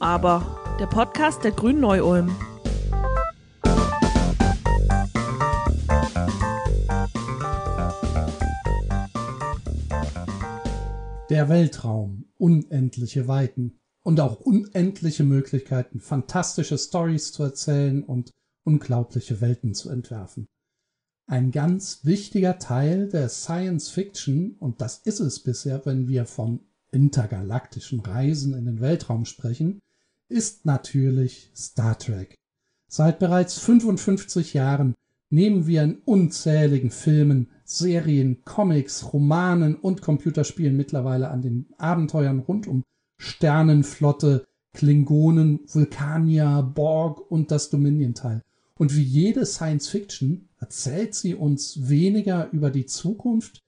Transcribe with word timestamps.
aber, 0.00 0.76
der 0.78 0.86
Podcast 0.86 1.44
der 1.44 1.52
Grünen 1.52 1.80
Neu-Ulm. 1.80 2.34
Der 11.30 11.48
Weltraum, 11.48 12.26
unendliche 12.38 13.26
Weiten 13.28 13.78
und 14.02 14.20
auch 14.20 14.40
unendliche 14.40 15.24
Möglichkeiten, 15.24 16.00
fantastische 16.00 16.78
Stories 16.78 17.32
zu 17.32 17.42
erzählen 17.42 18.02
und 18.02 18.30
unglaubliche 18.64 19.40
Welten 19.40 19.74
zu 19.74 19.90
entwerfen. 19.90 20.46
Ein 21.28 21.50
ganz 21.50 22.04
wichtiger 22.04 22.58
Teil 22.58 23.08
der 23.08 23.28
Science 23.28 23.88
Fiction, 23.88 24.56
und 24.60 24.80
das 24.80 24.98
ist 24.98 25.20
es 25.20 25.42
bisher, 25.42 25.84
wenn 25.84 26.06
wir 26.06 26.24
von 26.24 26.60
intergalaktischen 26.92 28.00
Reisen 28.00 28.54
in 28.54 28.64
den 28.64 28.80
Weltraum 28.80 29.24
sprechen, 29.24 29.80
ist 30.28 30.66
natürlich 30.66 31.50
Star 31.54 31.98
Trek. 31.98 32.34
Seit 32.88 33.18
bereits 33.18 33.58
55 33.58 34.54
Jahren 34.54 34.94
nehmen 35.30 35.66
wir 35.66 35.82
in 35.82 35.98
unzähligen 36.04 36.90
Filmen, 36.90 37.50
Serien, 37.64 38.44
Comics, 38.44 39.12
Romanen 39.12 39.74
und 39.74 40.02
Computerspielen 40.02 40.76
mittlerweile 40.76 41.30
an 41.30 41.42
den 41.42 41.66
Abenteuern 41.78 42.40
rund 42.40 42.66
um 42.66 42.84
Sternenflotte, 43.18 44.44
Klingonen, 44.72 45.60
Vulkanier, 45.66 46.62
Borg 46.62 47.30
und 47.30 47.50
das 47.50 47.70
Dominion 47.70 48.14
teil. 48.14 48.42
Und 48.78 48.94
wie 48.94 49.02
jede 49.02 49.46
Science 49.46 49.88
Fiction 49.88 50.48
erzählt 50.60 51.14
sie 51.14 51.34
uns 51.34 51.88
weniger 51.88 52.50
über 52.52 52.70
die 52.70 52.86
Zukunft 52.86 53.62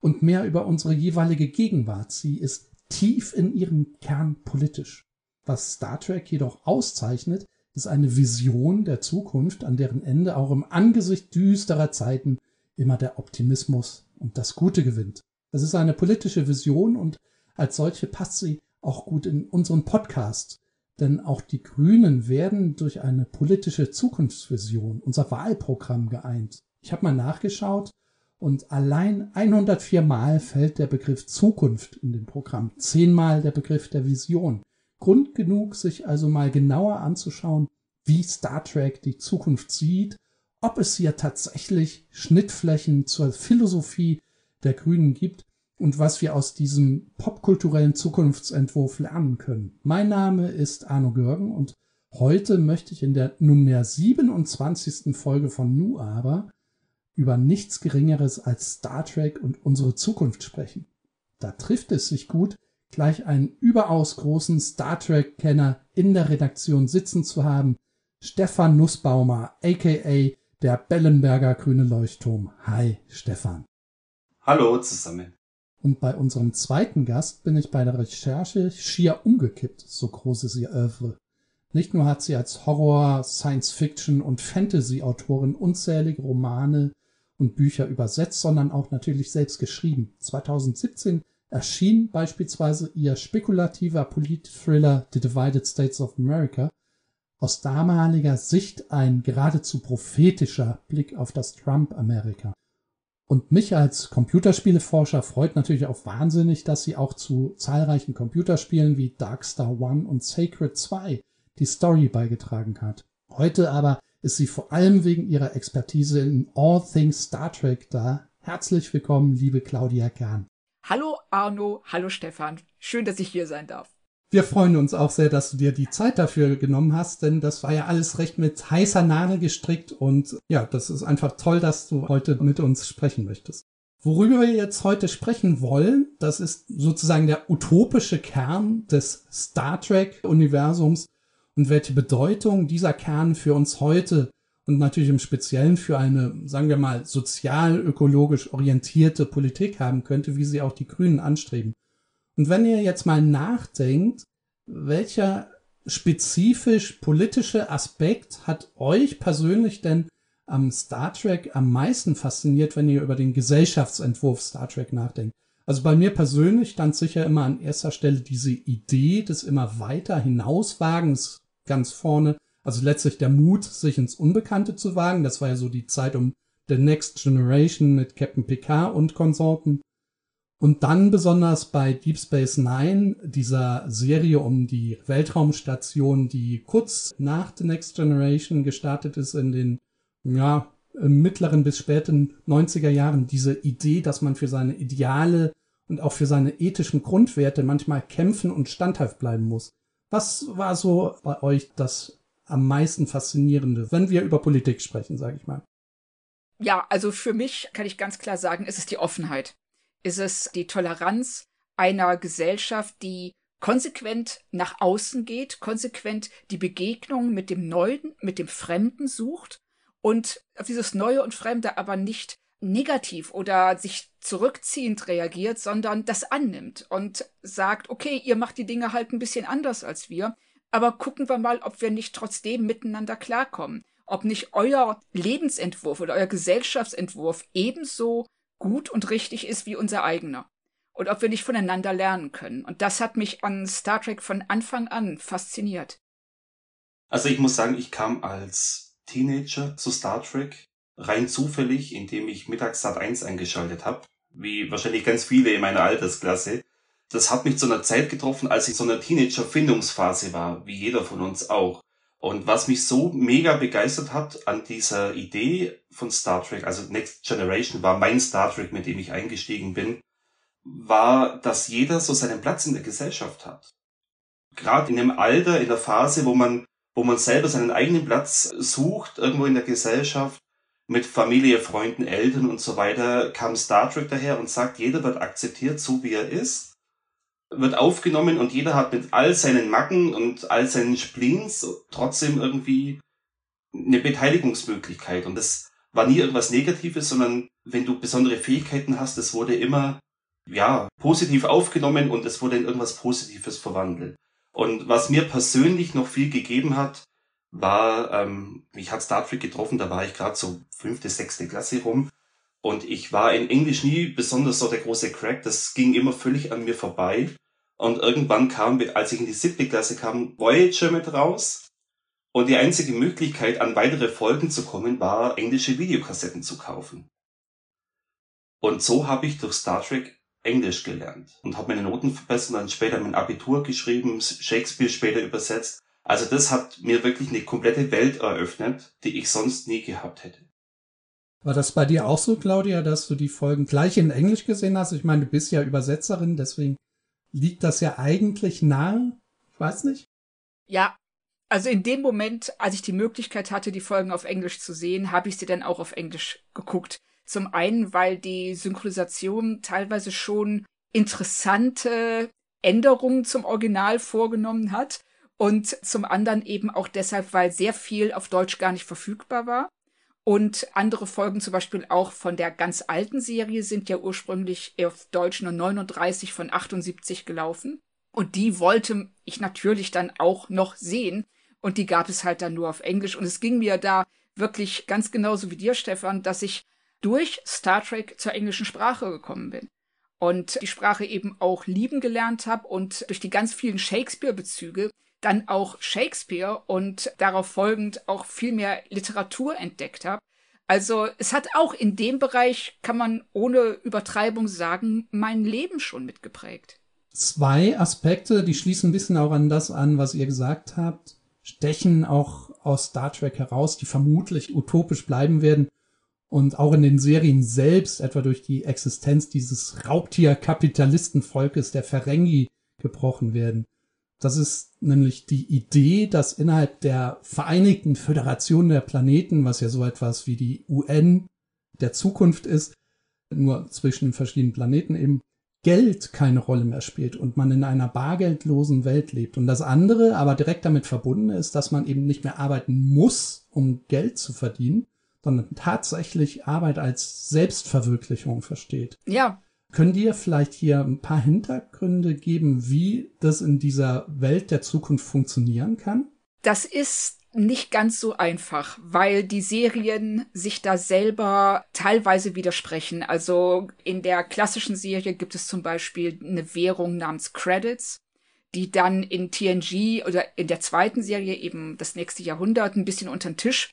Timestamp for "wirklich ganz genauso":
384.36-385.50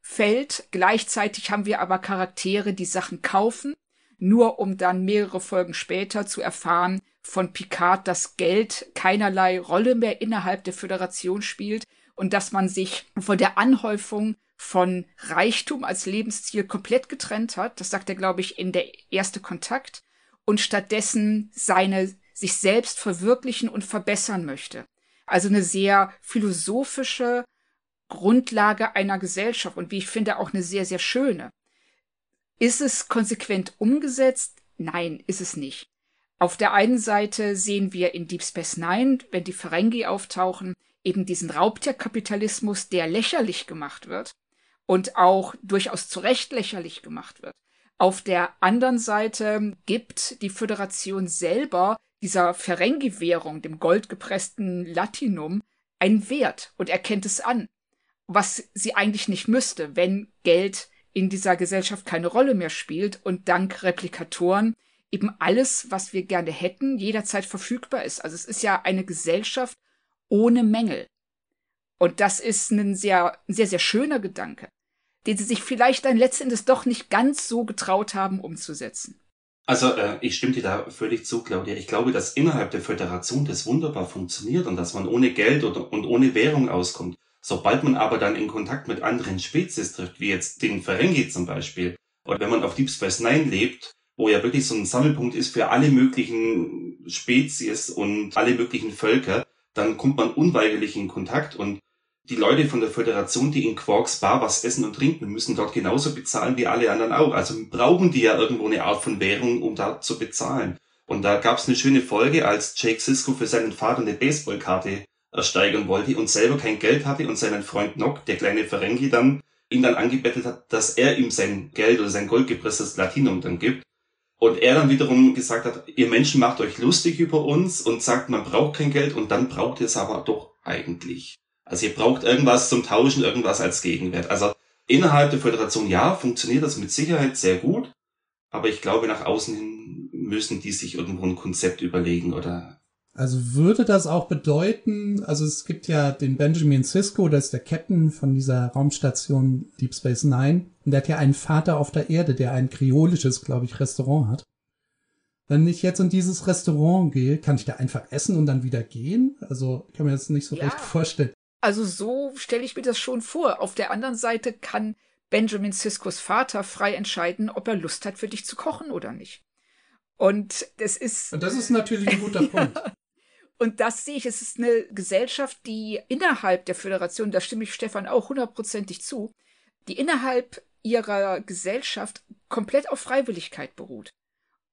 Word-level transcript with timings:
fällt. 0.00 0.68
Gleichzeitig 0.70 1.50
haben 1.50 1.66
wir 1.66 1.80
aber 1.80 1.98
Charaktere, 1.98 2.72
die 2.72 2.86
Sachen 2.86 3.20
kaufen 3.20 3.74
nur 4.22 4.60
um 4.60 4.76
dann 4.76 5.04
mehrere 5.04 5.40
Folgen 5.40 5.74
später 5.74 6.26
zu 6.26 6.40
erfahren 6.40 7.00
von 7.22 7.52
Picard, 7.52 8.06
dass 8.06 8.36
Geld 8.36 8.86
keinerlei 8.94 9.58
Rolle 9.58 9.96
mehr 9.96 10.20
innerhalb 10.20 10.62
der 10.62 10.72
Föderation 10.72 11.42
spielt 11.42 11.84
und 12.14 12.32
dass 12.32 12.52
man 12.52 12.68
sich 12.68 13.04
von 13.18 13.36
der 13.36 13.58
Anhäufung 13.58 14.36
von 14.56 15.06
Reichtum 15.18 15.82
als 15.82 16.06
Lebensziel 16.06 16.62
komplett 16.62 17.08
getrennt 17.08 17.56
hat. 17.56 17.80
Das 17.80 17.90
sagt 17.90 18.08
er, 18.10 18.14
glaube 18.14 18.42
ich, 18.42 18.60
in 18.60 18.70
der 18.70 18.86
erste 19.10 19.40
Kontakt 19.40 20.04
und 20.44 20.60
stattdessen 20.60 21.50
seine 21.52 22.14
sich 22.32 22.54
selbst 22.54 23.00
verwirklichen 23.00 23.68
und 23.68 23.84
verbessern 23.84 24.44
möchte. 24.44 24.84
Also 25.26 25.48
eine 25.48 25.64
sehr 25.64 26.12
philosophische 26.20 27.44
Grundlage 28.08 28.94
einer 28.94 29.18
Gesellschaft 29.18 29.76
und 29.76 29.90
wie 29.90 29.98
ich 29.98 30.06
finde 30.06 30.38
auch 30.38 30.52
eine 30.52 30.62
sehr, 30.62 30.84
sehr 30.84 31.00
schöne. 31.00 31.50
Ist 32.62 32.80
es 32.80 33.08
konsequent 33.08 33.74
umgesetzt? 33.78 34.62
Nein, 34.78 35.24
ist 35.26 35.40
es 35.40 35.56
nicht. 35.56 35.90
Auf 36.38 36.56
der 36.56 36.72
einen 36.72 36.96
Seite 36.96 37.56
sehen 37.56 37.92
wir 37.92 38.14
in 38.14 38.28
Deep 38.28 38.44
Space 38.44 38.76
Nine, 38.76 39.18
wenn 39.32 39.42
die 39.42 39.52
Ferengi 39.52 40.06
auftauchen, 40.06 40.74
eben 41.02 41.26
diesen 41.26 41.50
Raubtierkapitalismus, 41.50 42.88
der 42.88 43.08
lächerlich 43.08 43.66
gemacht 43.66 44.06
wird 44.06 44.36
und 44.86 45.16
auch 45.16 45.56
durchaus 45.64 46.08
zu 46.08 46.20
Recht 46.20 46.52
lächerlich 46.52 47.02
gemacht 47.02 47.42
wird. 47.42 47.52
Auf 47.98 48.22
der 48.22 48.54
anderen 48.60 49.00
Seite 49.00 49.76
gibt 49.86 50.40
die 50.40 50.48
Föderation 50.48 51.26
selber 51.26 51.96
dieser 52.22 52.54
Ferengi-Währung, 52.54 53.60
dem 53.60 53.80
goldgepressten 53.80 54.86
Latinum, 54.86 55.64
einen 55.98 56.30
Wert 56.30 56.74
und 56.76 56.90
erkennt 56.90 57.26
es 57.26 57.40
an, 57.40 57.66
was 58.28 58.70
sie 58.72 58.94
eigentlich 58.94 59.26
nicht 59.26 59.48
müsste, 59.48 59.96
wenn 59.96 60.32
Geld 60.44 60.90
in 61.12 61.28
dieser 61.28 61.56
Gesellschaft 61.56 62.06
keine 62.06 62.26
Rolle 62.26 62.54
mehr 62.54 62.70
spielt 62.70 63.20
und 63.24 63.48
dank 63.48 63.82
Replikatoren 63.82 64.74
eben 65.10 65.30
alles, 65.38 65.90
was 65.90 66.12
wir 66.12 66.24
gerne 66.24 66.50
hätten, 66.50 66.98
jederzeit 66.98 67.44
verfügbar 67.44 68.04
ist. 68.04 68.24
Also 68.24 68.34
es 68.34 68.46
ist 68.46 68.62
ja 68.62 68.80
eine 68.82 69.04
Gesellschaft 69.04 69.76
ohne 70.28 70.62
Mängel. 70.62 71.06
Und 71.98 72.18
das 72.20 72.40
ist 72.40 72.72
ein 72.72 72.96
sehr, 72.96 73.38
sehr, 73.46 73.66
sehr 73.66 73.78
schöner 73.78 74.18
Gedanke, 74.18 74.68
den 75.26 75.36
sie 75.36 75.44
sich 75.44 75.62
vielleicht 75.62 76.04
dann 76.04 76.16
letztendlich 76.16 76.64
doch 76.64 76.86
nicht 76.86 77.10
ganz 77.10 77.46
so 77.46 77.64
getraut 77.64 78.14
haben 78.14 78.40
umzusetzen. 78.40 79.20
Also 79.66 79.92
äh, 79.94 80.18
ich 80.22 80.36
stimme 80.36 80.52
dir 80.52 80.62
da 80.62 80.90
völlig 80.90 81.24
zu, 81.26 81.44
Claudia. 81.44 81.74
Ich 81.74 81.86
glaube, 81.86 82.10
dass 82.10 82.32
innerhalb 82.32 82.72
der 82.72 82.80
Föderation 82.80 83.44
das 83.44 83.66
wunderbar 83.66 84.08
funktioniert 84.08 84.66
und 84.66 84.76
dass 84.76 84.94
man 84.94 85.06
ohne 85.06 85.32
Geld 85.32 85.62
oder, 85.62 85.92
und 85.92 86.04
ohne 86.04 86.34
Währung 86.34 86.68
auskommt. 86.68 87.16
Sobald 87.44 87.82
man 87.82 87.96
aber 87.96 88.18
dann 88.18 88.36
in 88.36 88.46
Kontakt 88.46 88.86
mit 88.86 89.02
anderen 89.02 89.40
Spezies 89.40 89.92
trifft, 89.92 90.20
wie 90.20 90.28
jetzt 90.28 90.62
den 90.62 90.80
Ferengi 90.80 91.28
zum 91.28 91.44
Beispiel, 91.44 91.96
oder 92.24 92.38
wenn 92.38 92.50
man 92.50 92.62
auf 92.62 92.76
Deep 92.76 92.88
Space 92.88 93.20
Nine 93.20 93.44
lebt, 93.44 93.90
wo 94.16 94.28
ja 94.28 94.42
wirklich 94.42 94.66
so 94.66 94.76
ein 94.76 94.86
Sammelpunkt 94.86 95.34
ist 95.34 95.52
für 95.52 95.68
alle 95.68 95.90
möglichen 95.90 97.04
Spezies 97.08 97.90
und 97.90 98.36
alle 98.36 98.54
möglichen 98.54 98.92
Völker, 98.92 99.44
dann 99.74 99.96
kommt 99.96 100.18
man 100.18 100.30
unweigerlich 100.32 100.96
in 100.96 101.08
Kontakt 101.08 101.56
und 101.56 101.80
die 102.28 102.36
Leute 102.36 102.66
von 102.66 102.80
der 102.80 102.90
Föderation, 102.90 103.50
die 103.50 103.66
in 103.66 103.74
Quarks 103.74 104.20
Bar 104.20 104.40
was 104.40 104.64
essen 104.64 104.84
und 104.84 104.94
trinken, 104.94 105.26
müssen 105.26 105.56
dort 105.56 105.72
genauso 105.72 106.14
bezahlen 106.14 106.56
wie 106.56 106.68
alle 106.68 106.92
anderen 106.92 107.12
auch. 107.12 107.32
Also 107.32 107.56
brauchen 107.68 108.12
die 108.12 108.22
ja 108.22 108.38
irgendwo 108.38 108.66
eine 108.66 108.84
Art 108.84 109.02
von 109.02 109.18
Währung, 109.18 109.62
um 109.62 109.74
da 109.74 110.00
zu 110.00 110.18
bezahlen. 110.18 110.78
Und 111.06 111.22
da 111.22 111.40
gab 111.40 111.58
es 111.58 111.66
eine 111.66 111.76
schöne 111.76 112.00
Folge, 112.00 112.46
als 112.46 112.80
Jake 112.80 113.00
Sisko 113.00 113.32
für 113.32 113.48
seinen 113.48 113.72
Vater 113.72 114.02
eine 114.02 114.14
Baseballkarte 114.14 115.04
ersteigern 115.32 115.88
wollte 115.88 116.16
und 116.16 116.28
selber 116.28 116.58
kein 116.58 116.78
Geld 116.78 117.06
hatte 117.06 117.26
und 117.26 117.36
seinen 117.36 117.62
Freund 117.62 117.96
Nock, 117.96 118.24
der 118.26 118.36
kleine 118.36 118.64
Ferengi, 118.64 119.10
dann 119.10 119.40
ihn 119.70 119.82
dann 119.82 119.94
angebettet 119.94 120.44
hat, 120.44 120.72
dass 120.72 120.90
er 120.90 121.18
ihm 121.18 121.30
sein 121.30 121.70
Geld 121.72 121.98
oder 121.98 122.10
sein 122.10 122.28
goldgepresstes 122.28 122.96
Latinum 122.96 123.40
dann 123.40 123.58
gibt. 123.58 123.82
Und 124.38 124.58
er 124.58 124.74
dann 124.74 124.90
wiederum 124.90 125.34
gesagt 125.34 125.64
hat, 125.64 125.84
ihr 125.94 126.08
Menschen 126.08 126.40
macht 126.40 126.60
euch 126.60 126.78
lustig 126.78 127.20
über 127.20 127.44
uns 127.44 127.80
und 127.80 128.02
sagt, 128.02 128.28
man 128.28 128.44
braucht 128.44 128.76
kein 128.78 128.92
Geld 128.92 129.14
und 129.14 129.30
dann 129.30 129.48
braucht 129.48 129.80
ihr 129.80 129.86
es 129.86 129.96
aber 129.96 130.22
doch 130.26 130.54
eigentlich. 130.62 131.36
Also 131.64 131.86
ihr 131.86 131.94
braucht 131.94 132.24
irgendwas 132.24 132.68
zum 132.68 132.82
Tauschen, 132.82 133.22
irgendwas 133.22 133.60
als 133.60 133.82
Gegenwert. 133.82 134.30
Also 134.30 134.52
innerhalb 134.88 135.30
der 135.30 135.38
Föderation, 135.38 135.88
ja, 135.88 136.14
funktioniert 136.16 136.64
das 136.64 136.76
mit 136.76 136.90
Sicherheit 136.90 137.36
sehr 137.36 137.56
gut. 137.56 137.92
Aber 138.50 138.68
ich 138.68 138.82
glaube, 138.82 139.06
nach 139.06 139.24
außen 139.24 139.54
hin 139.54 140.10
müssen 140.12 140.60
die 140.60 140.72
sich 140.72 140.96
irgendwo 140.96 141.24
ein 141.24 141.36
Konzept 141.36 141.80
überlegen 141.80 142.32
oder 142.32 142.81
also 143.14 143.54
würde 143.54 143.84
das 143.84 144.06
auch 144.06 144.26
bedeuten, 144.26 145.22
also 145.24 145.44
es 145.44 145.64
gibt 145.66 145.86
ja 145.86 146.12
den 146.12 146.38
Benjamin 146.38 146.82
Sisko, 146.82 147.28
das 147.28 147.46
ist 147.46 147.52
der 147.52 147.60
Captain 147.60 148.10
von 148.10 148.34
dieser 148.34 148.68
Raumstation 148.68 149.70
Deep 149.80 149.94
Space 149.94 150.24
Nine, 150.24 150.66
und 150.84 150.92
der 150.92 151.02
hat 151.02 151.08
ja 151.08 151.18
einen 151.18 151.34
Vater 151.34 151.76
auf 151.76 151.90
der 151.90 152.08
Erde, 152.08 152.34
der 152.34 152.52
ein 152.52 152.70
kreolisches, 152.70 153.44
glaube 153.44 153.66
ich, 153.66 153.80
Restaurant 153.80 154.28
hat. 154.28 154.42
Wenn 155.46 155.66
ich 155.68 155.82
jetzt 155.82 156.00
in 156.00 156.08
dieses 156.08 156.46
Restaurant 156.46 157.12
gehe, 157.12 157.36
kann 157.36 157.56
ich 157.56 157.66
da 157.66 157.74
einfach 157.74 158.10
essen 158.10 158.36
und 158.36 158.46
dann 158.46 158.62
wieder 158.62 158.82
gehen? 158.82 159.36
Also 159.40 159.86
kann 159.94 160.06
mir 160.06 160.12
das 160.12 160.30
nicht 160.30 160.46
so 160.46 160.56
ja. 160.56 160.64
recht 160.64 160.80
vorstellen. 160.80 161.34
Also 161.60 161.84
so 161.84 162.32
stelle 162.36 162.64
ich 162.64 162.74
mir 162.74 162.82
das 162.82 162.98
schon 162.98 163.20
vor. 163.20 163.60
Auf 163.60 163.74
der 163.74 163.90
anderen 163.90 164.14
Seite 164.14 164.52
kann 164.54 164.96
Benjamin 165.28 165.72
Siskos 165.72 166.18
Vater 166.18 166.64
frei 166.64 166.94
entscheiden, 166.94 167.50
ob 167.50 167.68
er 167.68 167.76
Lust 167.76 168.06
hat, 168.06 168.18
für 168.18 168.28
dich 168.28 168.46
zu 168.46 168.56
kochen 168.56 168.90
oder 168.90 169.12
nicht. 169.12 169.44
Und 170.16 170.66
das 170.78 170.96
ist. 170.96 171.32
Und 171.32 171.42
das 171.42 171.54
ist 171.54 171.70
natürlich 171.70 172.08
ein 172.08 172.20
guter 172.20 172.46
Punkt. 172.48 172.80
Und 173.58 173.80
das 173.80 174.04
sehe 174.04 174.16
ich, 174.16 174.26
es 174.26 174.42
ist 174.42 174.58
eine 174.58 174.86
Gesellschaft, 174.90 175.58
die 175.66 176.00
innerhalb 176.08 176.66
der 176.66 176.74
Föderation, 176.74 177.30
da 177.30 177.40
stimme 177.40 177.64
ich 177.64 177.74
Stefan 177.74 178.06
auch 178.06 178.28
hundertprozentig 178.28 179.02
zu, 179.02 179.32
die 179.88 179.98
innerhalb 179.98 180.62
ihrer 180.82 181.40
Gesellschaft 181.40 182.22
komplett 182.48 182.90
auf 182.90 183.00
Freiwilligkeit 183.00 183.76
beruht. 183.76 184.10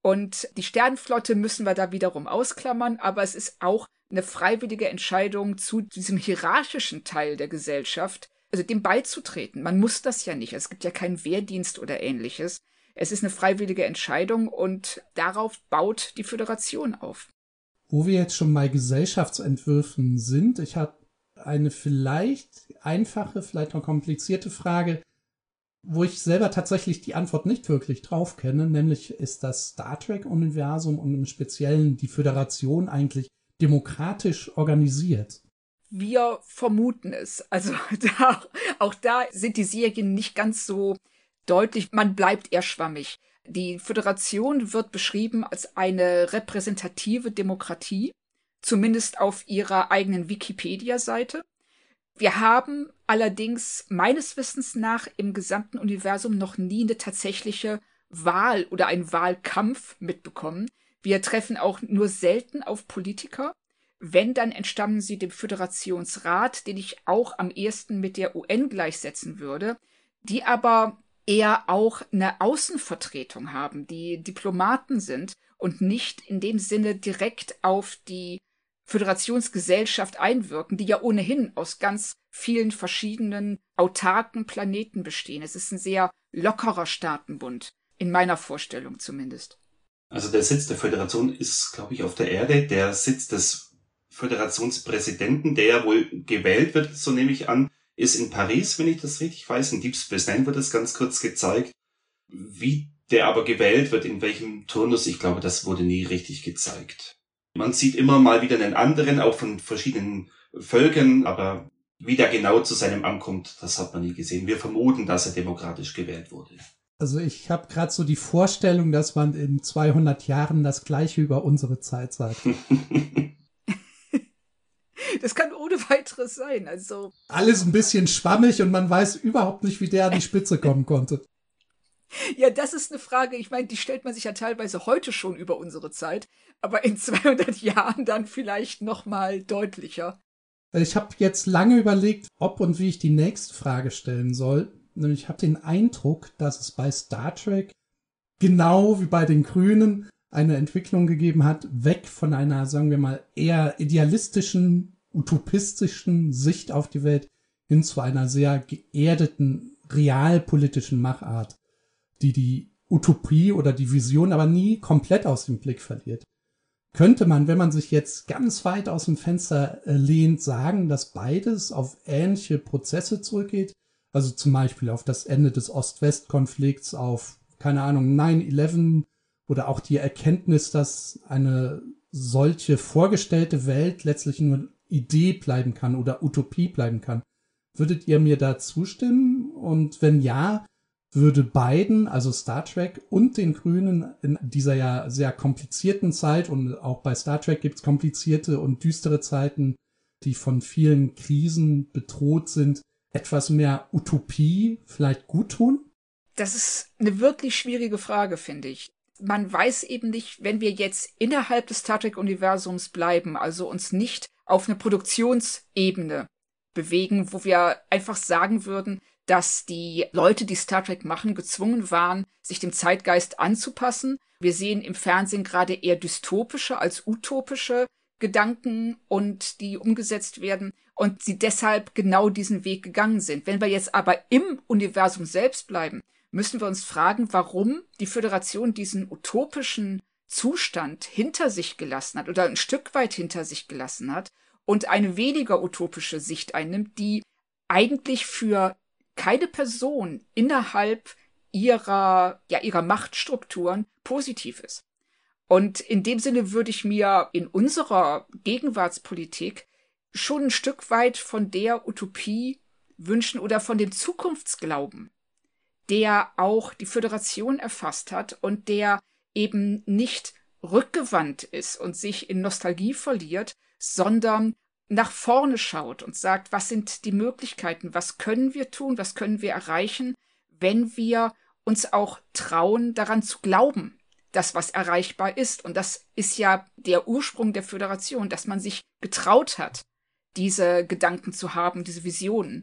Und 0.02 0.48
die 0.58 0.64
Sternenflotte 0.64 1.36
müssen 1.36 1.66
wir 1.66 1.74
da 1.74 1.92
wiederum 1.92 2.28
ausklammern, 2.28 2.98
aber 3.00 3.22
es 3.22 3.36
ist 3.36 3.58
auch 3.60 3.86
eine 4.10 4.24
freiwillige 4.24 4.90
Entscheidung 4.90 5.58
zu 5.58 5.82
diesem 5.82 6.18
hierarchischen 6.18 7.04
Teil 7.04 7.38
der 7.38 7.48
Gesellschaft, 7.48 8.30
also 8.52 8.64
dem 8.64 8.82
beizutreten. 8.82 9.62
Man 9.62 9.80
muss 9.80 10.02
das 10.02 10.26
ja 10.26 10.36
nicht. 10.36 10.54
Es 10.54 10.70
gibt 10.70 10.84
ja 10.84 10.92
keinen 10.92 11.24
Wehrdienst 11.24 11.80
oder 11.80 12.02
ähnliches. 12.02 12.62
Es 12.96 13.12
ist 13.12 13.24
eine 13.24 13.30
freiwillige 13.30 13.86
Entscheidung 13.86 14.48
und 14.48 15.02
darauf 15.14 15.62
baut 15.70 16.14
die 16.18 16.24
Föderation 16.24 16.96
auf. 16.96 17.28
Wo 17.90 18.06
wir 18.06 18.14
jetzt 18.14 18.36
schon 18.36 18.54
bei 18.54 18.68
Gesellschaftsentwürfen 18.68 20.18
sind, 20.18 20.60
ich 20.60 20.76
habe 20.76 20.94
eine 21.36 21.72
vielleicht 21.72 22.74
einfache, 22.82 23.42
vielleicht 23.42 23.74
noch 23.74 23.84
komplizierte 23.84 24.50
Frage, 24.50 25.02
wo 25.82 26.04
ich 26.04 26.20
selber 26.20 26.52
tatsächlich 26.52 27.02
die 27.02 27.16
Antwort 27.16 27.46
nicht 27.46 27.70
wirklich 27.70 28.02
drauf 28.02 28.38
kenne, 28.38 28.70
nämlich 28.70 29.12
ist 29.12 29.44
das 29.44 29.70
Star 29.70 30.00
Trek-Universum 30.00 31.00
und 31.00 31.14
im 31.14 31.26
Speziellen 31.26 31.98
die 31.98 32.08
Föderation 32.08 32.90
eigentlich 32.90 33.30
demokratisch 33.62 34.56
organisiert? 34.58 35.42
Wir 35.90 36.40
vermuten 36.44 37.14
es. 37.14 37.42
Also 37.50 37.74
da, 38.20 38.44
auch 38.78 38.94
da 38.94 39.24
sind 39.32 39.58
die 39.58 39.64
Serien 39.64 40.14
nicht 40.14 40.36
ganz 40.36 40.66
so 40.66 40.98
deutlich. 41.46 41.92
Man 41.92 42.16
bleibt 42.16 42.52
eher 42.52 42.62
schwammig. 42.62 43.20
Die 43.50 43.80
Föderation 43.80 44.74
wird 44.74 44.92
beschrieben 44.92 45.44
als 45.44 45.76
eine 45.76 46.34
repräsentative 46.34 47.32
Demokratie, 47.32 48.12
zumindest 48.62 49.20
auf 49.20 49.44
ihrer 49.48 49.92
eigenen 49.92 50.30
Wikipedia-Seite. 50.30 51.42
Wir 52.16 52.40
haben 52.40 52.92
allerdings 53.08 53.88
meines 53.90 54.38
Wissens 54.38 54.76
nach 54.76 55.08
im 55.18 55.34
gesamten 55.34 55.80
Universum 55.80 56.38
noch 56.38 56.60
nie 56.60 56.84
eine 56.84 56.98
tatsächliche 56.98 57.80
Wahl 58.10 58.66
oder 58.70 58.86
einen 58.86 59.12
Wahlkampf 59.12 59.96
mitbekommen. 60.00 60.70
Wir 61.02 61.20
treffen 61.24 61.58
auch 61.58 61.82
nur 61.82 62.08
selten 62.08 62.62
auf 62.62 62.88
Politiker. 62.88 63.54
Wenn, 64.00 64.36
dann 64.36 64.52
entstammen 64.52 65.02
sie 65.02 65.18
dem 65.18 65.32
Föderationsrat, 65.32 66.68
den 66.68 66.78
ich 66.78 66.98
auch 67.06 67.40
am 67.40 67.50
ehesten 67.50 68.00
mit 68.00 68.16
der 68.16 68.36
UN 68.36 68.70
gleichsetzen 68.70 69.40
würde, 69.40 69.76
die 70.22 70.44
aber 70.44 71.02
eher 71.30 71.70
auch 71.70 72.02
eine 72.12 72.42
Außenvertretung 72.42 73.54
haben, 73.54 73.86
die 73.86 74.24
Diplomaten 74.24 75.00
sind 75.00 75.34
und 75.58 75.80
nicht 75.80 76.28
in 76.28 76.40
dem 76.40 76.58
Sinne 76.58 76.96
direkt 76.96 77.60
auf 77.62 78.00
die 78.08 78.40
Föderationsgesellschaft 78.86 80.20
einwirken, 80.20 80.76
die 80.76 80.86
ja 80.86 81.04
ohnehin 81.04 81.52
aus 81.54 81.78
ganz 81.78 82.14
vielen 82.32 82.72
verschiedenen 82.72 83.60
autarken 83.76 84.48
Planeten 84.48 85.04
bestehen. 85.04 85.44
Es 85.44 85.56
ist 85.56 85.72
ein 85.72 85.78
sehr 85.78 86.10
lockerer 86.32 86.88
Staatenbund, 86.88 87.70
in 88.00 88.10
meiner 88.10 88.36
Vorstellung 88.36 88.98
zumindest. 88.98 89.60
Also 90.10 90.32
der 90.32 90.42
Sitz 90.42 90.66
der 90.66 90.78
Föderation 90.78 91.32
ist, 91.32 91.74
glaube 91.74 91.94
ich, 91.94 92.02
auf 92.02 92.16
der 92.16 92.32
Erde. 92.32 92.66
Der 92.66 92.96
Sitz 92.96 93.28
des 93.28 93.78
Föderationspräsidenten, 94.10 95.54
der 95.54 95.66
ja 95.66 95.86
wohl 95.86 96.10
gewählt 96.26 96.74
wird, 96.74 96.96
so 96.96 97.12
nehme 97.12 97.32
ich 97.32 97.48
an, 97.48 97.70
ist 98.00 98.16
in 98.16 98.30
Paris, 98.30 98.80
wenn 98.80 98.88
ich 98.88 99.02
das 99.02 99.20
richtig 99.20 99.48
weiß. 99.48 99.74
In 99.74 99.82
Deep 99.82 99.96
Space 99.96 100.28
Nine 100.28 100.46
wird 100.46 100.56
das 100.56 100.72
ganz 100.72 100.94
kurz 100.94 101.20
gezeigt. 101.20 101.74
Wie 102.30 102.92
der 103.12 103.28
aber 103.28 103.44
gewählt 103.44 103.92
wird, 103.92 104.06
in 104.06 104.22
welchem 104.22 104.68
Turnus, 104.68 105.06
ich 105.06 105.20
glaube, 105.20 105.42
das 105.42 105.66
wurde 105.66 105.84
nie 105.84 106.04
richtig 106.04 106.44
gezeigt. 106.44 107.18
Man 107.56 107.74
sieht 107.74 107.96
immer 107.96 108.20
mal 108.20 108.42
wieder 108.42 108.56
einen 108.56 108.74
anderen, 108.74 109.20
auch 109.20 109.36
von 109.36 109.60
verschiedenen 109.60 110.32
Völkern, 110.58 111.26
aber 111.26 111.70
wie 111.98 112.16
der 112.16 112.30
genau 112.30 112.62
zu 112.62 112.74
seinem 112.74 113.04
Amt 113.04 113.20
kommt, 113.20 113.58
das 113.60 113.78
hat 113.78 113.94
man 113.94 114.04
nie 114.04 114.14
gesehen. 114.14 114.48
Wir 114.48 114.58
vermuten, 114.58 115.06
dass 115.06 115.26
er 115.26 115.34
demokratisch 115.34 115.94
gewählt 115.94 116.32
wurde. 116.32 116.54
Also 117.00 117.20
ich 117.20 117.50
habe 117.50 117.68
gerade 117.68 117.92
so 117.92 118.06
die 118.06 118.16
Vorstellung, 118.16 118.94
dass 118.94 119.16
man 119.16 119.34
in 119.34 119.62
200 119.62 120.26
Jahren 120.28 120.64
das 120.64 120.86
gleiche 120.86 121.20
über 121.22 121.44
unsere 121.44 121.82
Zeit 121.82 122.14
sagt. 122.14 122.38
Das 125.22 125.36
kann 125.36 125.54
ohne 125.54 125.76
weiteres 125.90 126.36
sein. 126.36 126.68
Also 126.68 127.14
alles 127.28 127.66
ein 127.66 127.72
bisschen 127.72 128.08
schwammig 128.08 128.62
und 128.62 128.72
man 128.72 128.90
weiß 128.90 129.18
überhaupt 129.18 129.64
nicht, 129.64 129.82
wie 129.82 129.90
der 129.90 130.08
an 130.08 130.14
die 130.14 130.22
Spitze 130.22 130.60
kommen 130.60 130.86
konnte. 130.86 131.22
Ja, 132.38 132.50
das 132.50 132.74
ist 132.74 132.92
eine 132.92 133.00
Frage. 133.00 133.36
Ich 133.36 133.52
meine, 133.52 133.68
die 133.68 133.78
stellt 133.78 134.04
man 134.04 134.14
sich 134.14 134.24
ja 134.24 134.32
teilweise 134.32 134.86
heute 134.86 135.12
schon 135.12 135.36
über 135.36 135.58
unsere 135.58 135.92
Zeit, 135.92 136.28
aber 136.62 136.84
in 136.84 136.98
200 136.98 137.58
Jahren 137.62 138.06
dann 138.06 138.26
vielleicht 138.26 138.82
noch 138.82 139.06
mal 139.06 139.44
deutlicher. 139.44 140.22
Ich 140.74 140.96
habe 140.96 141.16
jetzt 141.18 141.48
lange 141.48 141.78
überlegt, 141.78 142.28
ob 142.38 142.60
und 142.60 142.78
wie 142.78 142.90
ich 142.90 143.00
die 143.00 143.10
nächste 143.10 143.54
Frage 143.54 143.92
stellen 143.92 144.34
soll. 144.34 144.72
Nämlich 144.94 145.22
ich 145.22 145.30
habe 145.30 145.40
den 145.40 145.58
Eindruck, 145.58 146.32
dass 146.38 146.60
es 146.60 146.72
bei 146.72 146.92
Star 146.92 147.34
Trek 147.34 147.72
genau 148.40 149.02
wie 149.02 149.06
bei 149.06 149.26
den 149.26 149.44
Grünen 149.44 150.10
eine 150.32 150.58
Entwicklung 150.58 151.08
gegeben 151.08 151.44
hat, 151.44 151.68
weg 151.72 152.08
von 152.08 152.34
einer, 152.34 152.66
sagen 152.66 152.92
wir 152.92 152.98
mal, 152.98 153.24
eher 153.36 153.80
idealistischen, 153.80 154.94
utopistischen 155.14 156.34
Sicht 156.34 156.72
auf 156.72 156.88
die 156.88 157.04
Welt 157.04 157.28
hin 157.68 157.84
zu 157.84 158.02
einer 158.02 158.28
sehr 158.28 158.60
geerdeten, 158.60 159.78
realpolitischen 159.90 161.02
Machart, 161.02 161.58
die 162.22 162.34
die 162.34 162.72
Utopie 162.90 163.52
oder 163.52 163.74
die 163.74 163.92
Vision 163.92 164.34
aber 164.34 164.46
nie 164.46 164.80
komplett 164.80 165.26
aus 165.26 165.46
dem 165.46 165.60
Blick 165.60 165.82
verliert. 165.82 166.24
Könnte 166.94 167.28
man, 167.28 167.48
wenn 167.48 167.58
man 167.58 167.72
sich 167.72 167.92
jetzt 167.92 168.28
ganz 168.28 168.66
weit 168.66 168.90
aus 168.90 169.06
dem 169.06 169.16
Fenster 169.16 169.86
äh, 169.86 169.94
lehnt, 169.94 170.42
sagen, 170.42 170.90
dass 170.90 171.12
beides 171.12 171.72
auf 171.72 171.98
ähnliche 172.06 172.58
Prozesse 172.58 173.22
zurückgeht? 173.22 173.74
Also 174.12 174.32
zum 174.32 174.54
Beispiel 174.54 174.90
auf 174.90 175.04
das 175.04 175.26
Ende 175.26 175.52
des 175.52 175.70
Ost-West-Konflikts, 175.70 176.96
auf, 176.96 177.40
keine 177.60 177.84
Ahnung, 177.84 178.20
9-11 178.20 179.04
oder 179.50 179.68
auch 179.68 179.80
die 179.80 179.98
Erkenntnis, 179.98 180.72
dass 180.72 181.20
eine 181.28 181.82
solche 182.12 182.78
vorgestellte 182.78 183.66
Welt 183.66 184.04
letztlich 184.04 184.40
nur 184.40 184.70
Idee 184.88 185.34
bleiben 185.34 185.74
kann 185.74 185.96
oder 185.96 186.24
Utopie 186.24 186.68
bleiben 186.68 187.02
kann. 187.02 187.24
Würdet 187.76 188.08
ihr 188.08 188.20
mir 188.20 188.38
da 188.38 188.58
zustimmen? 188.58 189.52
Und 189.52 190.02
wenn 190.02 190.22
ja, 190.22 190.66
würde 191.12 191.44
beiden, 191.44 192.08
also 192.08 192.32
Star 192.32 192.64
Trek 192.64 193.02
und 193.10 193.38
den 193.38 193.54
Grünen 193.54 194.14
in 194.22 194.38
dieser 194.42 194.76
ja 194.76 195.10
sehr 195.10 195.32
komplizierten 195.32 196.14
Zeit 196.14 196.50
und 196.50 196.76
auch 196.76 197.02
bei 197.02 197.16
Star 197.16 197.42
Trek 197.42 197.62
gibt's 197.62 197.82
komplizierte 197.82 198.60
und 198.60 198.84
düstere 198.84 199.20
Zeiten, 199.20 199.76
die 200.24 200.36
von 200.36 200.62
vielen 200.62 201.16
Krisen 201.16 201.92
bedroht 201.92 202.50
sind, 202.50 202.82
etwas 203.12 203.50
mehr 203.50 203.90
Utopie 203.92 204.82
vielleicht 204.86 205.26
gut 205.26 205.54
tun? 205.54 205.86
Das 206.36 206.56
ist 206.56 206.92
eine 207.00 207.20
wirklich 207.20 207.56
schwierige 207.56 207.98
Frage, 207.98 208.38
finde 208.38 208.68
ich. 208.68 208.92
Man 209.22 209.52
weiß 209.52 209.84
eben 209.84 210.10
nicht, 210.10 210.44
wenn 210.44 210.62
wir 210.62 210.72
jetzt 210.72 211.14
innerhalb 211.20 211.68
des 211.68 211.80
Star 211.80 212.00
Trek-Universums 212.00 212.90
bleiben, 212.90 213.36
also 213.36 213.70
uns 213.70 213.92
nicht 213.92 214.28
auf 214.46 214.68
eine 214.68 214.78
Produktionsebene 214.78 216.28
bewegen, 216.74 217.34
wo 217.34 217.44
wir 217.44 217.82
einfach 217.90 218.16
sagen 218.16 218.66
würden, 218.66 219.02
dass 219.26 219.66
die 219.66 220.08
Leute, 220.12 220.46
die 220.46 220.56
Star 220.56 220.84
Trek 220.84 221.06
machen, 221.06 221.36
gezwungen 221.36 221.92
waren, 221.92 222.26
sich 222.42 222.60
dem 222.60 222.74
Zeitgeist 222.74 223.40
anzupassen. 223.40 224.18
Wir 224.40 224.54
sehen 224.54 224.82
im 224.82 224.96
Fernsehen 224.96 225.44
gerade 225.44 225.74
eher 225.74 225.98
dystopische 225.98 226.80
als 226.80 227.06
utopische 227.06 227.86
Gedanken 228.18 228.98
und 229.08 229.62
die 229.62 229.78
umgesetzt 229.78 230.42
werden 230.42 230.74
und 230.96 231.22
sie 231.22 231.38
deshalb 231.38 231.94
genau 231.94 232.30
diesen 232.30 232.66
Weg 232.66 232.84
gegangen 232.84 233.22
sind. 233.22 233.46
Wenn 233.46 233.62
wir 233.62 233.68
jetzt 233.68 233.94
aber 233.94 234.18
im 234.30 234.62
Universum 234.68 235.26
selbst 235.26 235.68
bleiben, 235.68 236.02
müssen 236.32 236.60
wir 236.60 236.68
uns 236.68 236.84
fragen, 236.84 237.32
warum 237.32 237.82
die 238.00 238.06
Föderation 238.06 238.74
diesen 238.74 239.12
utopischen 239.12 240.02
Zustand 240.28 241.06
hinter 241.06 241.50
sich 241.50 241.78
gelassen 241.78 242.20
hat 242.20 242.30
oder 242.30 242.44
ein 242.44 242.56
Stück 242.56 242.94
weit 242.94 243.14
hinter 243.14 243.46
sich 243.46 243.68
gelassen 243.68 244.14
hat 244.14 244.30
und 244.66 244.88
eine 244.88 245.18
weniger 245.18 245.64
utopische 245.64 246.20
Sicht 246.20 246.54
einnimmt, 246.54 247.00
die 247.00 247.24
eigentlich 247.68 248.26
für 248.26 248.78
keine 249.16 249.48
Person 249.48 250.24
innerhalb 250.36 251.16
ihrer, 251.52 252.42
ja, 252.50 252.60
ihrer 252.62 252.84
Machtstrukturen 252.84 253.86
positiv 254.04 254.60
ist. 254.60 254.82
Und 255.48 255.80
in 255.80 256.04
dem 256.04 256.20
Sinne 256.20 256.52
würde 256.52 256.70
ich 256.70 256.86
mir 256.86 257.30
in 257.34 257.48
unserer 257.48 258.28
Gegenwartspolitik 258.44 259.68
schon 260.14 260.46
ein 260.46 260.52
Stück 260.52 260.92
weit 260.92 261.18
von 261.18 261.50
der 261.50 261.88
Utopie 261.88 262.62
wünschen 262.98 263.40
oder 263.40 263.60
von 263.60 263.80
dem 263.80 263.92
Zukunftsglauben, 263.92 265.10
der 265.90 266.32
auch 266.38 266.74
die 266.74 266.86
Föderation 266.86 267.60
erfasst 267.60 268.12
hat 268.12 268.38
und 268.42 268.68
der 268.68 269.00
eben 269.34 269.84
nicht 269.86 270.34
rückgewandt 270.62 271.44
ist 271.44 271.78
und 271.78 271.96
sich 271.96 272.30
in 272.30 272.42
Nostalgie 272.42 272.94
verliert, 272.94 273.54
sondern 273.78 274.56
nach 274.90 275.12
vorne 275.12 275.58
schaut 275.58 276.04
und 276.04 276.16
sagt, 276.16 276.52
was 276.52 276.68
sind 276.68 277.06
die 277.06 277.12
Möglichkeiten, 277.12 277.94
was 277.94 278.18
können 278.18 278.54
wir 278.54 278.72
tun, 278.72 278.98
was 278.98 279.16
können 279.16 279.42
wir 279.42 279.52
erreichen, 279.52 280.16
wenn 280.50 280.96
wir 280.98 281.34
uns 281.64 281.94
auch 281.94 282.20
trauen, 282.34 282.96
daran 282.96 283.22
zu 283.22 283.40
glauben, 283.40 284.00
dass 284.32 284.56
was 284.56 284.72
erreichbar 284.72 285.38
ist. 285.38 285.64
Und 285.64 285.78
das 285.78 286.06
ist 286.16 286.38
ja 286.38 286.66
der 286.76 287.08
Ursprung 287.08 287.54
der 287.54 287.64
Föderation, 287.64 288.30
dass 288.30 288.48
man 288.48 288.60
sich 288.60 288.82
getraut 289.02 289.60
hat, 289.60 289.82
diese 290.36 290.86
Gedanken 290.86 291.34
zu 291.34 291.54
haben, 291.54 291.84
diese 291.84 292.04
Visionen. 292.04 292.62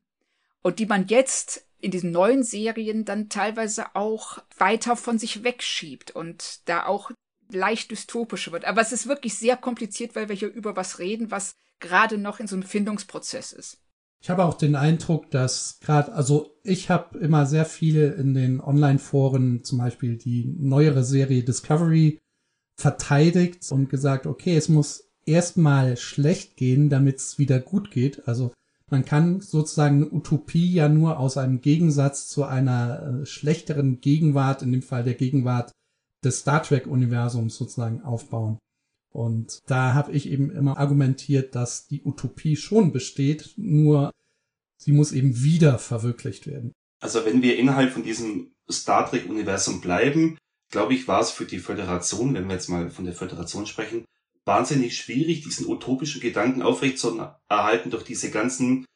Und 0.63 0.81
die 0.81 0.87
man 0.87 1.07
jetzt 1.07 1.66
in 1.79 1.91
diesen 1.91 2.11
neuen 2.11 2.43
Serien 2.43 3.05
dann 3.05 3.29
teilweise 3.29 3.95
auch 3.95 4.39
weiter 4.57 4.97
von 4.97 5.19
sich 5.19 5.45
wegschiebt 5.45 6.11
und 6.11 6.69
da 6.69 6.87
auch 6.87 7.11
leicht 7.51 7.91
dystopischer 7.91 8.53
wird. 8.53 8.65
Aber 8.65 8.81
es 8.81 8.93
ist 8.93 9.07
wirklich 9.07 9.35
sehr 9.35 9.57
kompliziert, 9.57 10.17
weil 10.17 10.29
wir 10.29 10.37
hier 10.37 10.53
über 10.53 10.77
was 10.77 10.99
reden, 10.99 11.31
was 11.31 11.55
gerade 11.79 12.19
noch 12.19 12.41
in 12.41 12.47
so 12.47 12.57
einem 12.57 12.63
Findungsprozess 12.63 13.53
ist. 13.53 13.79
Ich 14.23 14.31
habe 14.31 14.45
auch 14.45 14.55
den 14.55 14.75
Eindruck, 14.75 15.31
dass 15.31 15.79
gerade, 15.81 16.13
also 16.13 16.59
ich 16.63 16.91
habe 16.91 17.19
immer 17.19 17.47
sehr 17.47 17.67
viele 17.67 18.15
in 18.15 18.35
den 18.35 18.61
Online-Foren 18.61 19.63
zum 19.63 19.79
Beispiel 19.79 20.17
die 20.17 20.47
neuere 20.59 21.05
Serie 21.05 21.45
Discovery 21.45 22.19
verteidigt 22.79 23.71
und 23.71 23.89
gesagt, 23.89 24.27
okay, 24.27 24.57
es 24.57 24.69
muss 24.69 25.11
erstmal 25.27 25.97
schlecht 25.97 26.57
gehen, 26.57 26.89
damit 26.89 27.19
es 27.19 27.39
wieder 27.39 27.61
gut 27.61 27.91
geht. 27.91 28.27
Also 28.27 28.53
man 28.91 29.05
kann 29.05 29.41
sozusagen 29.41 29.97
eine 29.97 30.11
Utopie 30.11 30.73
ja 30.73 30.89
nur 30.89 31.19
aus 31.19 31.37
einem 31.37 31.61
Gegensatz 31.61 32.29
zu 32.29 32.45
einer 32.45 33.23
äh, 33.23 33.27
schlechteren 33.27 34.01
Gegenwart, 34.01 34.63
in 34.63 34.73
dem 34.73 34.83
Fall 34.83 35.05
der 35.05 35.15
Gegenwart 35.15 35.73
des 36.25 36.41
Star 36.41 36.63
Trek-Universums 36.63 37.57
sozusagen 37.57 38.03
aufbauen. 38.03 38.59
Und 39.13 39.61
da 39.67 39.95
habe 39.95 40.13
ich 40.13 40.29
eben 40.29 40.51
immer 40.51 40.79
argumentiert, 40.79 41.55
dass 41.55 41.87
die 41.87 42.03
Utopie 42.05 42.57
schon 42.57 42.93
besteht, 42.93 43.55
nur 43.57 44.13
sie 44.79 44.93
muss 44.93 45.13
eben 45.13 45.43
wieder 45.43 45.79
verwirklicht 45.79 46.47
werden. 46.47 46.73
Also 47.01 47.25
wenn 47.25 47.43
wir 47.43 47.59
innerhalb 47.59 47.93
von 47.93 48.03
diesem 48.03 48.53
Star 48.71 49.09
Trek-Universum 49.09 49.81
bleiben, 49.81 50.39
glaube 50.71 50.95
ich, 50.95 51.09
war 51.09 51.21
es 51.21 51.31
für 51.31 51.45
die 51.45 51.59
Föderation, 51.59 52.35
wenn 52.35 52.47
wir 52.47 52.55
jetzt 52.55 52.69
mal 52.69 52.91
von 52.91 53.05
der 53.05 53.15
Föderation 53.15 53.67
sprechen, 53.67 54.05
wahnsinnig 54.47 54.97
schwierig, 54.97 55.43
diesen 55.43 55.67
utopischen 55.67 56.21
Gedanken 56.21 56.63
aufrechtzuerhalten 56.63 57.91
durch 57.91 58.05
diese 58.05 58.31
ganzen 58.31 58.87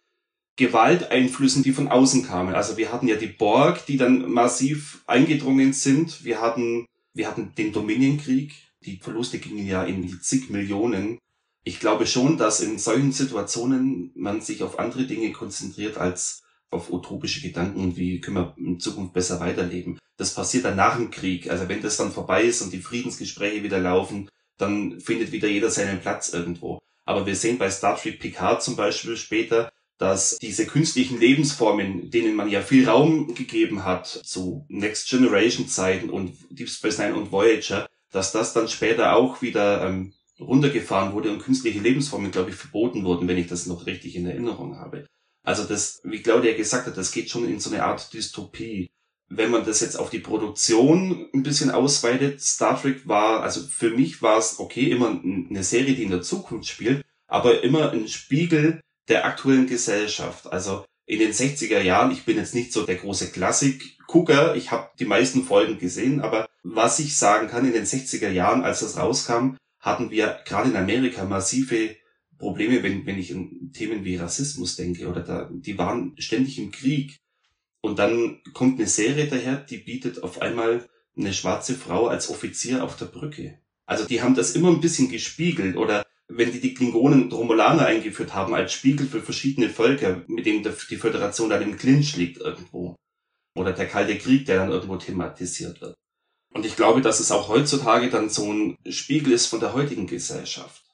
Gewalteinflüssen, 0.56 1.62
die 1.62 1.72
von 1.72 1.88
außen 1.88 2.22
kamen. 2.22 2.54
Also 2.54 2.76
wir 2.76 2.92
hatten 2.92 3.08
ja 3.08 3.16
die 3.16 3.26
Borg, 3.26 3.84
die 3.86 3.96
dann 3.96 4.30
massiv 4.30 5.02
eingedrungen 5.06 5.72
sind. 5.72 6.24
Wir 6.24 6.40
hatten, 6.40 6.86
wir 7.12 7.28
hatten 7.28 7.54
den 7.56 7.72
Dominienkrieg, 7.72 8.52
die 8.82 8.98
Verluste 8.98 9.38
gingen 9.38 9.66
ja 9.66 9.84
in 9.84 10.20
zig 10.20 10.50
Millionen. 10.50 11.18
Ich 11.64 11.80
glaube 11.80 12.06
schon, 12.06 12.38
dass 12.38 12.60
in 12.60 12.78
solchen 12.78 13.12
Situationen 13.12 14.12
man 14.14 14.40
sich 14.40 14.62
auf 14.62 14.78
andere 14.78 15.04
Dinge 15.04 15.32
konzentriert 15.32 15.98
als 15.98 16.42
auf 16.70 16.92
utopische 16.92 17.40
Gedanken 17.40 17.96
wie 17.96 18.20
können 18.20 18.36
wir 18.36 18.54
in 18.56 18.78
Zukunft 18.78 19.12
besser 19.12 19.40
weiterleben. 19.40 19.98
Das 20.16 20.34
passiert 20.34 20.64
dann 20.64 20.76
nach 20.76 20.96
dem 20.96 21.10
Krieg. 21.10 21.50
Also 21.50 21.68
wenn 21.68 21.82
das 21.82 21.96
dann 21.96 22.12
vorbei 22.12 22.44
ist 22.44 22.62
und 22.62 22.72
die 22.72 22.80
Friedensgespräche 22.80 23.62
wieder 23.62 23.80
laufen, 23.80 24.28
dann 24.61 25.01
findet 25.01 25.33
wieder 25.33 25.49
jeder 25.49 25.70
seinen 25.70 26.01
Platz 26.01 26.33
irgendwo. 26.33 26.79
Aber 27.05 27.27
wir 27.27 27.37
sehen 27.37 27.59
bei 27.59 27.70
Star 27.70 27.96
Trek 27.96 28.20
Picard 28.20 28.62
zum 28.62 28.77
Beispiel 28.77 29.16
später, 29.16 29.73
dass 29.99 30.38
diese 30.38 30.66
künstlichen 30.66 31.20
Lebensformen, 31.20 32.11
denen 32.11 32.35
man 32.35 32.49
ja 32.49 32.62
viel 32.62 32.88
Raum 32.88 33.35
gegeben 33.35 33.85
hat 33.85 34.07
zu 34.07 34.64
Next 34.68 35.11
Generation 35.11 35.68
Zeiten 35.68 36.09
und 36.09 36.37
Deep 36.51 36.70
Space 36.70 36.99
Nine 36.99 37.14
und 37.14 37.33
Voyager, 37.33 37.87
dass 38.11 38.33
das 38.33 38.55
dann 38.55 38.68
später 38.68 39.14
auch 39.14 39.42
wieder 39.42 39.87
ähm, 39.87 40.14
runtergefahren 40.40 41.12
wurde 41.12 41.31
und 41.31 41.42
künstliche 41.42 41.81
Lebensformen, 41.81 42.31
glaube 42.31 42.51
ich, 42.51 42.57
verboten 42.57 43.05
wurden, 43.05 43.29
wenn 43.29 43.38
ich 43.38 43.49
das 43.49 43.66
noch 43.66 43.87
richtig 43.87 44.16
in 44.16 44.27
Erinnerung 44.27 44.79
habe. 44.79 45.07
Also 45.42 45.64
das, 45.64 46.01
wie 46.05 46.23
Claudia 46.23 46.55
gesagt 46.55 46.87
hat, 46.87 46.96
das 46.96 47.12
geht 47.12 47.31
schon 47.31 47.49
in 47.49 47.61
so 47.61 47.70
eine 47.70 47.85
Art 47.85 48.12
Dystopie. 48.12 48.90
Wenn 49.33 49.51
man 49.51 49.64
das 49.64 49.81
jetzt 49.81 49.97
auf 49.97 50.11
die 50.11 50.19
Produktion 50.19 51.29
ein 51.33 51.43
bisschen 51.43 51.71
ausweitet, 51.71 52.40
Star 52.40 52.81
Trek 52.81 53.07
war, 53.07 53.43
also 53.43 53.61
für 53.62 53.90
mich 53.90 54.23
war 54.23 54.38
es 54.38 54.59
okay, 54.59 54.90
immer 54.90 55.09
eine 55.09 55.62
Serie, 55.62 55.95
die 55.95 56.03
in 56.03 56.11
der 56.11 56.23
Zukunft 56.23 56.69
spielt, 56.69 57.05
aber 57.29 57.62
immer 57.62 57.93
ein 57.93 58.09
Spiegel 58.09 58.81
der 59.09 59.25
aktuellen 59.25 59.66
Gesellschaft. 59.66 60.47
Also 60.53 60.85
in 61.07 61.21
den 61.21 61.33
60er 61.33 61.81
Jahren, 61.81 62.11
ich 62.11 62.25
bin 62.25 62.37
jetzt 62.37 62.55
nicht 62.55 62.73
so 62.73 62.85
der 62.85 62.97
große 62.97 63.31
Klassik-Gucker, 63.31 64.57
ich 64.57 64.71
habe 64.71 64.90
die 64.99 65.05
meisten 65.05 65.45
Folgen 65.45 65.79
gesehen, 65.79 66.21
aber 66.21 66.49
was 66.62 66.99
ich 66.99 67.16
sagen 67.16 67.49
kann, 67.49 67.64
in 67.64 67.73
den 67.73 67.85
60er 67.85 68.31
Jahren, 68.31 68.62
als 68.62 68.81
das 68.81 68.97
rauskam, 68.97 69.57
hatten 69.79 70.11
wir 70.11 70.40
gerade 70.45 70.71
in 70.71 70.77
Amerika 70.77 71.25
massive 71.25 71.97
Probleme, 72.38 72.83
wenn, 72.83 73.07
wenn 73.07 73.19
ich 73.19 73.35
an 73.35 73.71
Themen 73.73 74.05
wie 74.05 74.16
Rassismus 74.16 74.77
denke 74.77 75.09
oder 75.09 75.21
da, 75.21 75.51
die 75.53 75.79
waren 75.79 76.14
ständig 76.19 76.59
im 76.59 76.71
Krieg. 76.71 77.19
Und 77.83 77.99
dann 77.99 78.40
kommt 78.53 78.79
eine 78.79 78.88
Serie 78.88 79.27
daher, 79.27 79.57
die 79.57 79.79
bietet 79.79 80.23
auf 80.23 80.43
einmal 80.43 80.88
eine 81.16 81.33
schwarze 81.33 81.75
Frau 81.75 82.07
als 82.07 82.29
Offizier 82.29 82.85
auf 82.85 82.97
der 82.97 83.07
Brücke. 83.07 83.59
Also 83.87 84.05
die 84.05 84.23
haben 84.23 84.35
das 84.35 84.53
immer 84.53 84.69
ein 84.69 84.81
bisschen 84.81 85.11
gespiegelt 85.11 85.77
oder 85.77 86.07
wenn 86.29 86.53
die 86.53 86.61
die 86.61 86.75
Klingonen 86.75 87.25
und 87.25 87.33
Romulaner 87.33 87.87
eingeführt 87.87 88.35
haben 88.35 88.55
als 88.55 88.73
Spiegel 88.73 89.07
für 89.07 89.21
verschiedene 89.21 89.69
Völker, 89.69 90.23
mit 90.29 90.47
denen 90.47 90.62
die 90.62 90.97
Föderation 90.97 91.51
dann 91.51 91.62
im 91.62 91.77
Clinch 91.77 92.16
liegt 92.16 92.38
irgendwo. 92.38 92.95
Oder 93.57 93.73
der 93.73 93.88
Kalte 93.88 94.16
Krieg, 94.16 94.47
der 94.47 94.59
dann 94.59 94.71
irgendwo 94.71 94.97
thematisiert 94.97 95.81
wird. 95.81 95.97
Und 96.53 96.66
ich 96.66 96.77
glaube, 96.77 97.01
dass 97.01 97.21
es 97.21 97.33
auch 97.33 97.49
heutzutage 97.49 98.11
dann 98.11 98.29
so 98.29 98.53
ein 98.53 98.77
Spiegel 98.88 99.33
ist 99.33 99.47
von 99.47 99.61
der 99.61 99.73
heutigen 99.73 100.07
Gesellschaft. 100.07 100.85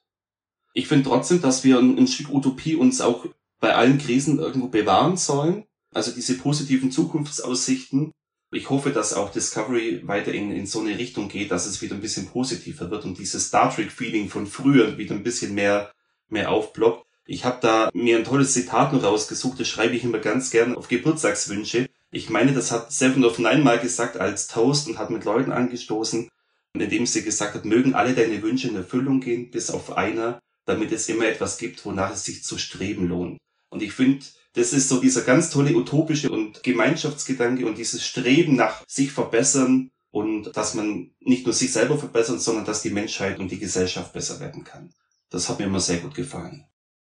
Ich 0.73 0.89
finde 0.89 1.09
trotzdem, 1.09 1.41
dass 1.41 1.65
wir 1.65 1.79
ein, 1.79 1.99
ein 1.99 2.07
Stück 2.07 2.31
Utopie 2.31 2.77
uns 2.77 3.01
auch 3.01 3.27
bei 3.61 3.75
allen 3.75 3.99
Krisen 3.99 4.39
irgendwo 4.39 4.69
bewahren 4.69 5.17
sollen. 5.17 5.67
Also 5.97 6.13
diese 6.13 6.37
positiven 6.37 6.91
Zukunftsaussichten. 6.93 8.13
Ich 8.53 8.69
hoffe, 8.69 8.91
dass 8.91 9.15
auch 9.15 9.33
Discovery 9.33 10.07
weiter 10.07 10.31
in, 10.31 10.51
in 10.51 10.67
so 10.67 10.81
eine 10.81 10.99
Richtung 10.99 11.31
geht, 11.31 11.51
dass 11.51 11.65
es 11.65 11.81
wieder 11.81 11.95
ein 11.95 12.03
bisschen 12.03 12.27
positiver 12.27 12.91
wird 12.91 13.07
und 13.07 13.17
dieses 13.17 13.47
Star 13.47 13.75
Trek-Feeling 13.75 14.29
von 14.29 14.47
früher 14.47 14.99
wieder 14.99 15.15
ein 15.15 15.23
bisschen 15.23 15.55
mehr, 15.55 15.91
mehr 16.29 16.51
aufblockt. 16.51 17.07
Ich 17.25 17.47
habe 17.47 17.61
da 17.63 17.89
mir 17.95 18.19
ein 18.19 18.25
tolles 18.25 18.53
Zitat 18.53 18.93
noch 18.93 19.05
rausgesucht, 19.05 19.59
das 19.59 19.69
schreibe 19.69 19.97
ich 19.97 20.05
immer 20.05 20.19
ganz 20.19 20.51
gern 20.51 20.77
auf 20.77 20.89
Geburtstagswünsche. 20.89 21.89
Ich 22.11 22.29
meine, 22.29 22.53
das 22.53 22.73
hat 22.73 22.93
Seven 22.93 23.25
of 23.25 23.39
Nine 23.39 23.63
mal 23.63 23.79
gesagt 23.79 24.19
als 24.19 24.49
Toast 24.49 24.89
und 24.89 24.99
hat 24.99 25.09
mit 25.09 25.25
Leuten 25.25 25.51
angestoßen. 25.51 26.29
indem 26.75 27.07
sie 27.07 27.23
gesagt 27.23 27.55
hat, 27.55 27.65
mögen 27.65 27.95
alle 27.95 28.13
deine 28.13 28.43
Wünsche 28.43 28.69
in 28.69 28.77
Erfüllung 28.77 29.21
gehen, 29.21 29.51
bis 29.51 29.71
auf 29.71 29.97
einer, 29.97 30.41
damit 30.67 30.93
es 30.93 31.09
immer 31.09 31.25
etwas 31.25 31.57
gibt, 31.57 31.87
wonach 31.87 32.13
es 32.13 32.27
sich 32.27 32.45
zu 32.45 32.59
streben 32.59 33.09
lohnt. 33.09 33.39
Und 33.71 33.83
ich 33.83 33.93
finde, 33.93 34.27
das 34.57 34.73
ist 34.73 34.89
so 34.89 35.01
dieser 35.01 35.21
ganz 35.21 35.51
tolle 35.51 35.77
utopische 35.77 36.31
und 36.31 36.63
Gemeinschaftsgedanke 36.63 37.67
und 37.67 37.77
dieses 37.77 38.05
Streben 38.05 38.57
nach 38.57 38.83
sich 38.89 39.13
verbessern 39.13 39.91
und 40.11 40.57
dass 40.57 40.73
man 40.73 41.11
nicht 41.21 41.45
nur 41.45 41.53
sich 41.53 41.73
selber 41.75 41.99
verbessert, 41.99 42.41
sondern 42.41 42.65
dass 42.65 42.81
die 42.81 42.91
Menschheit 42.91 43.39
und 43.39 43.51
die 43.51 43.59
Gesellschaft 43.59 44.15
besser 44.15 44.41
werden 44.41 44.65
kann. 44.65 44.95
Das 45.29 45.51
hat 45.51 45.59
mir 45.59 45.67
immer 45.67 45.81
sehr 45.81 45.99
gut 45.99 46.15
gefallen. 46.15 46.65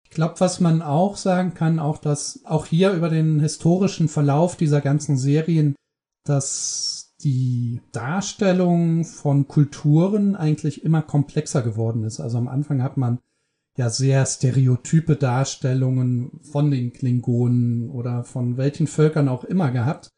Ich 0.03 0.09
glaube, 0.09 0.39
was 0.39 0.59
man 0.59 0.81
auch 0.81 1.15
sagen 1.15 1.53
kann, 1.53 1.79
auch 1.79 1.97
dass 1.97 2.41
auch 2.43 2.65
hier 2.65 2.91
über 2.91 3.07
den 3.07 3.39
historischen 3.39 4.09
Verlauf 4.09 4.57
dieser 4.57 4.81
ganzen 4.81 5.17
Serien, 5.17 5.75
dass 6.25 7.13
die 7.21 7.79
Darstellung 7.93 9.05
von 9.05 9.47
Kulturen 9.47 10.35
eigentlich 10.35 10.83
immer 10.83 11.01
komplexer 11.01 11.61
geworden 11.61 12.03
ist. 12.03 12.19
Also 12.19 12.37
am 12.37 12.49
Anfang 12.49 12.83
hat 12.83 12.97
man 12.97 13.19
ja 13.79 13.89
sehr 13.89 14.25
stereotype 14.25 15.15
Darstellungen 15.15 16.41
von 16.43 16.69
den 16.69 16.91
Klingonen 16.91 17.89
oder 17.89 18.25
von 18.25 18.57
welchen 18.57 18.87
Völkern 18.87 19.29
auch 19.29 19.45
immer 19.45 19.71
gehabt. 19.71 20.09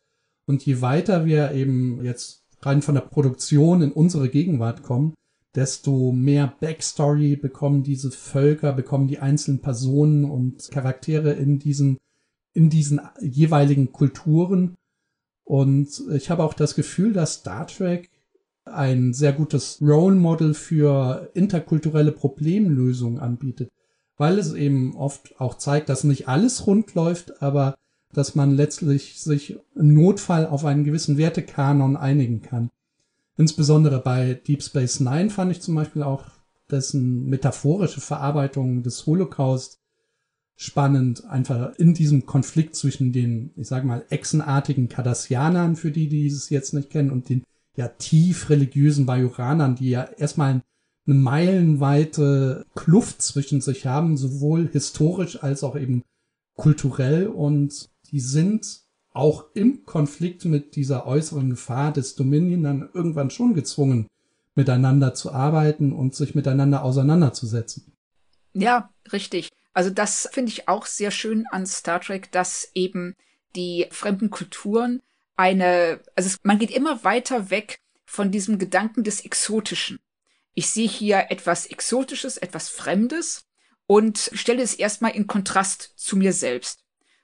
Und 0.47 0.65
je 0.65 0.81
weiter 0.81 1.25
wir 1.27 1.51
eben 1.51 2.03
jetzt 2.03 2.43
rein 2.63 2.81
von 2.81 2.95
der 2.95 3.01
Produktion 3.01 3.83
in 3.83 3.91
unsere 3.91 4.29
Gegenwart 4.29 4.81
kommen, 4.81 5.13
desto 5.53 6.11
mehr 6.11 6.55
Backstory 6.59 7.35
bekommen 7.35 7.83
diese 7.83 8.09
Völker, 8.09 8.73
bekommen 8.73 9.07
die 9.07 9.19
einzelnen 9.19 9.61
Personen 9.61 10.25
und 10.25 10.71
Charaktere 10.71 11.33
in 11.33 11.59
diesen, 11.59 11.97
in 12.53 12.71
diesen 12.71 12.99
jeweiligen 13.21 13.91
Kulturen. 13.91 14.75
Und 15.43 16.01
ich 16.11 16.31
habe 16.31 16.43
auch 16.43 16.55
das 16.55 16.73
Gefühl, 16.73 17.13
dass 17.13 17.35
Star 17.35 17.67
Trek 17.67 18.09
ein 18.65 19.13
sehr 19.13 19.33
gutes 19.33 19.79
Role 19.81 20.15
Model 20.15 20.53
für 20.53 21.29
interkulturelle 21.33 22.11
Problemlösungen 22.11 23.19
anbietet, 23.19 23.69
weil 24.17 24.37
es 24.37 24.53
eben 24.53 24.95
oft 24.95 25.39
auch 25.39 25.55
zeigt, 25.55 25.89
dass 25.89 26.03
nicht 26.03 26.27
alles 26.27 26.67
rund 26.67 26.93
läuft, 26.93 27.41
aber 27.41 27.75
dass 28.13 28.35
man 28.35 28.51
letztlich 28.51 29.19
sich 29.19 29.57
im 29.75 29.93
Notfall 29.93 30.45
auf 30.45 30.65
einen 30.65 30.83
gewissen 30.83 31.17
Wertekanon 31.17 31.95
einigen 31.95 32.41
kann. 32.41 32.69
Insbesondere 33.37 33.99
bei 33.99 34.33
Deep 34.33 34.61
Space 34.61 34.99
Nine 34.99 35.29
fand 35.29 35.51
ich 35.51 35.61
zum 35.61 35.75
Beispiel 35.75 36.03
auch 36.03 36.25
dessen 36.69 37.25
metaphorische 37.25 38.01
Verarbeitung 38.01 38.83
des 38.83 39.05
Holocaust 39.05 39.79
spannend, 40.55 41.25
einfach 41.25 41.75
in 41.77 41.93
diesem 41.93 42.25
Konflikt 42.25 42.75
zwischen 42.75 43.11
den, 43.11 43.51
ich 43.55 43.67
sage 43.67 43.87
mal, 43.87 44.05
echsenartigen 44.09 44.89
Cardassianern, 44.89 45.75
für 45.75 45.91
die, 45.91 46.07
die 46.07 46.27
es 46.27 46.49
jetzt 46.49 46.73
nicht 46.73 46.91
kennen, 46.91 47.09
und 47.09 47.29
den 47.29 47.43
ja 47.75 47.87
tief 47.87 48.49
religiösen 48.49 49.05
Bajoranern, 49.05 49.75
die 49.75 49.89
ja 49.89 50.03
erstmal 50.03 50.61
eine 51.07 51.15
meilenweite 51.15 52.65
Kluft 52.75 53.21
zwischen 53.21 53.61
sich 53.61 53.85
haben, 53.85 54.17
sowohl 54.17 54.69
historisch 54.71 55.41
als 55.41 55.63
auch 55.63 55.75
eben 55.75 56.03
kulturell 56.55 57.27
und 57.27 57.89
die 58.11 58.19
sind 58.19 58.81
auch 59.13 59.45
im 59.53 59.85
Konflikt 59.85 60.45
mit 60.45 60.75
dieser 60.75 61.05
äußeren 61.05 61.49
Gefahr 61.49 61.91
des 61.91 62.15
Dominion 62.15 62.63
dann 62.63 62.89
irgendwann 62.93 63.29
schon 63.29 63.53
gezwungen, 63.53 64.07
miteinander 64.55 65.13
zu 65.13 65.31
arbeiten 65.31 65.91
und 65.91 66.15
sich 66.15 66.35
miteinander 66.35 66.83
auseinanderzusetzen. 66.83 67.93
Ja, 68.53 68.89
richtig. 69.11 69.49
Also 69.73 69.89
das 69.89 70.29
finde 70.31 70.51
ich 70.51 70.67
auch 70.67 70.85
sehr 70.85 71.11
schön 71.11 71.45
an 71.51 71.65
Star 71.65 72.01
Trek, 72.01 72.31
dass 72.31 72.69
eben 72.73 73.15
die 73.55 73.87
fremden 73.91 74.29
Kulturen 74.29 75.01
eine, 75.35 76.01
also 76.15 76.27
es, 76.27 76.39
man 76.43 76.59
geht 76.59 76.71
immer 76.71 77.03
weiter 77.03 77.49
weg 77.49 77.79
von 78.05 78.31
diesem 78.31 78.59
Gedanken 78.59 79.03
des 79.03 79.21
Exotischen. 79.21 79.99
Ich 80.53 80.69
sehe 80.69 80.87
hier 80.87 81.27
etwas 81.29 81.65
Exotisches, 81.65 82.37
etwas 82.37 82.69
Fremdes 82.69 83.45
und 83.87 84.31
stelle 84.33 84.61
es 84.61 84.73
erstmal 84.73 85.11
in 85.11 85.27
Kontrast 85.27 85.93
zu 85.95 86.17
mir 86.17 86.33
selbst, 86.33 86.83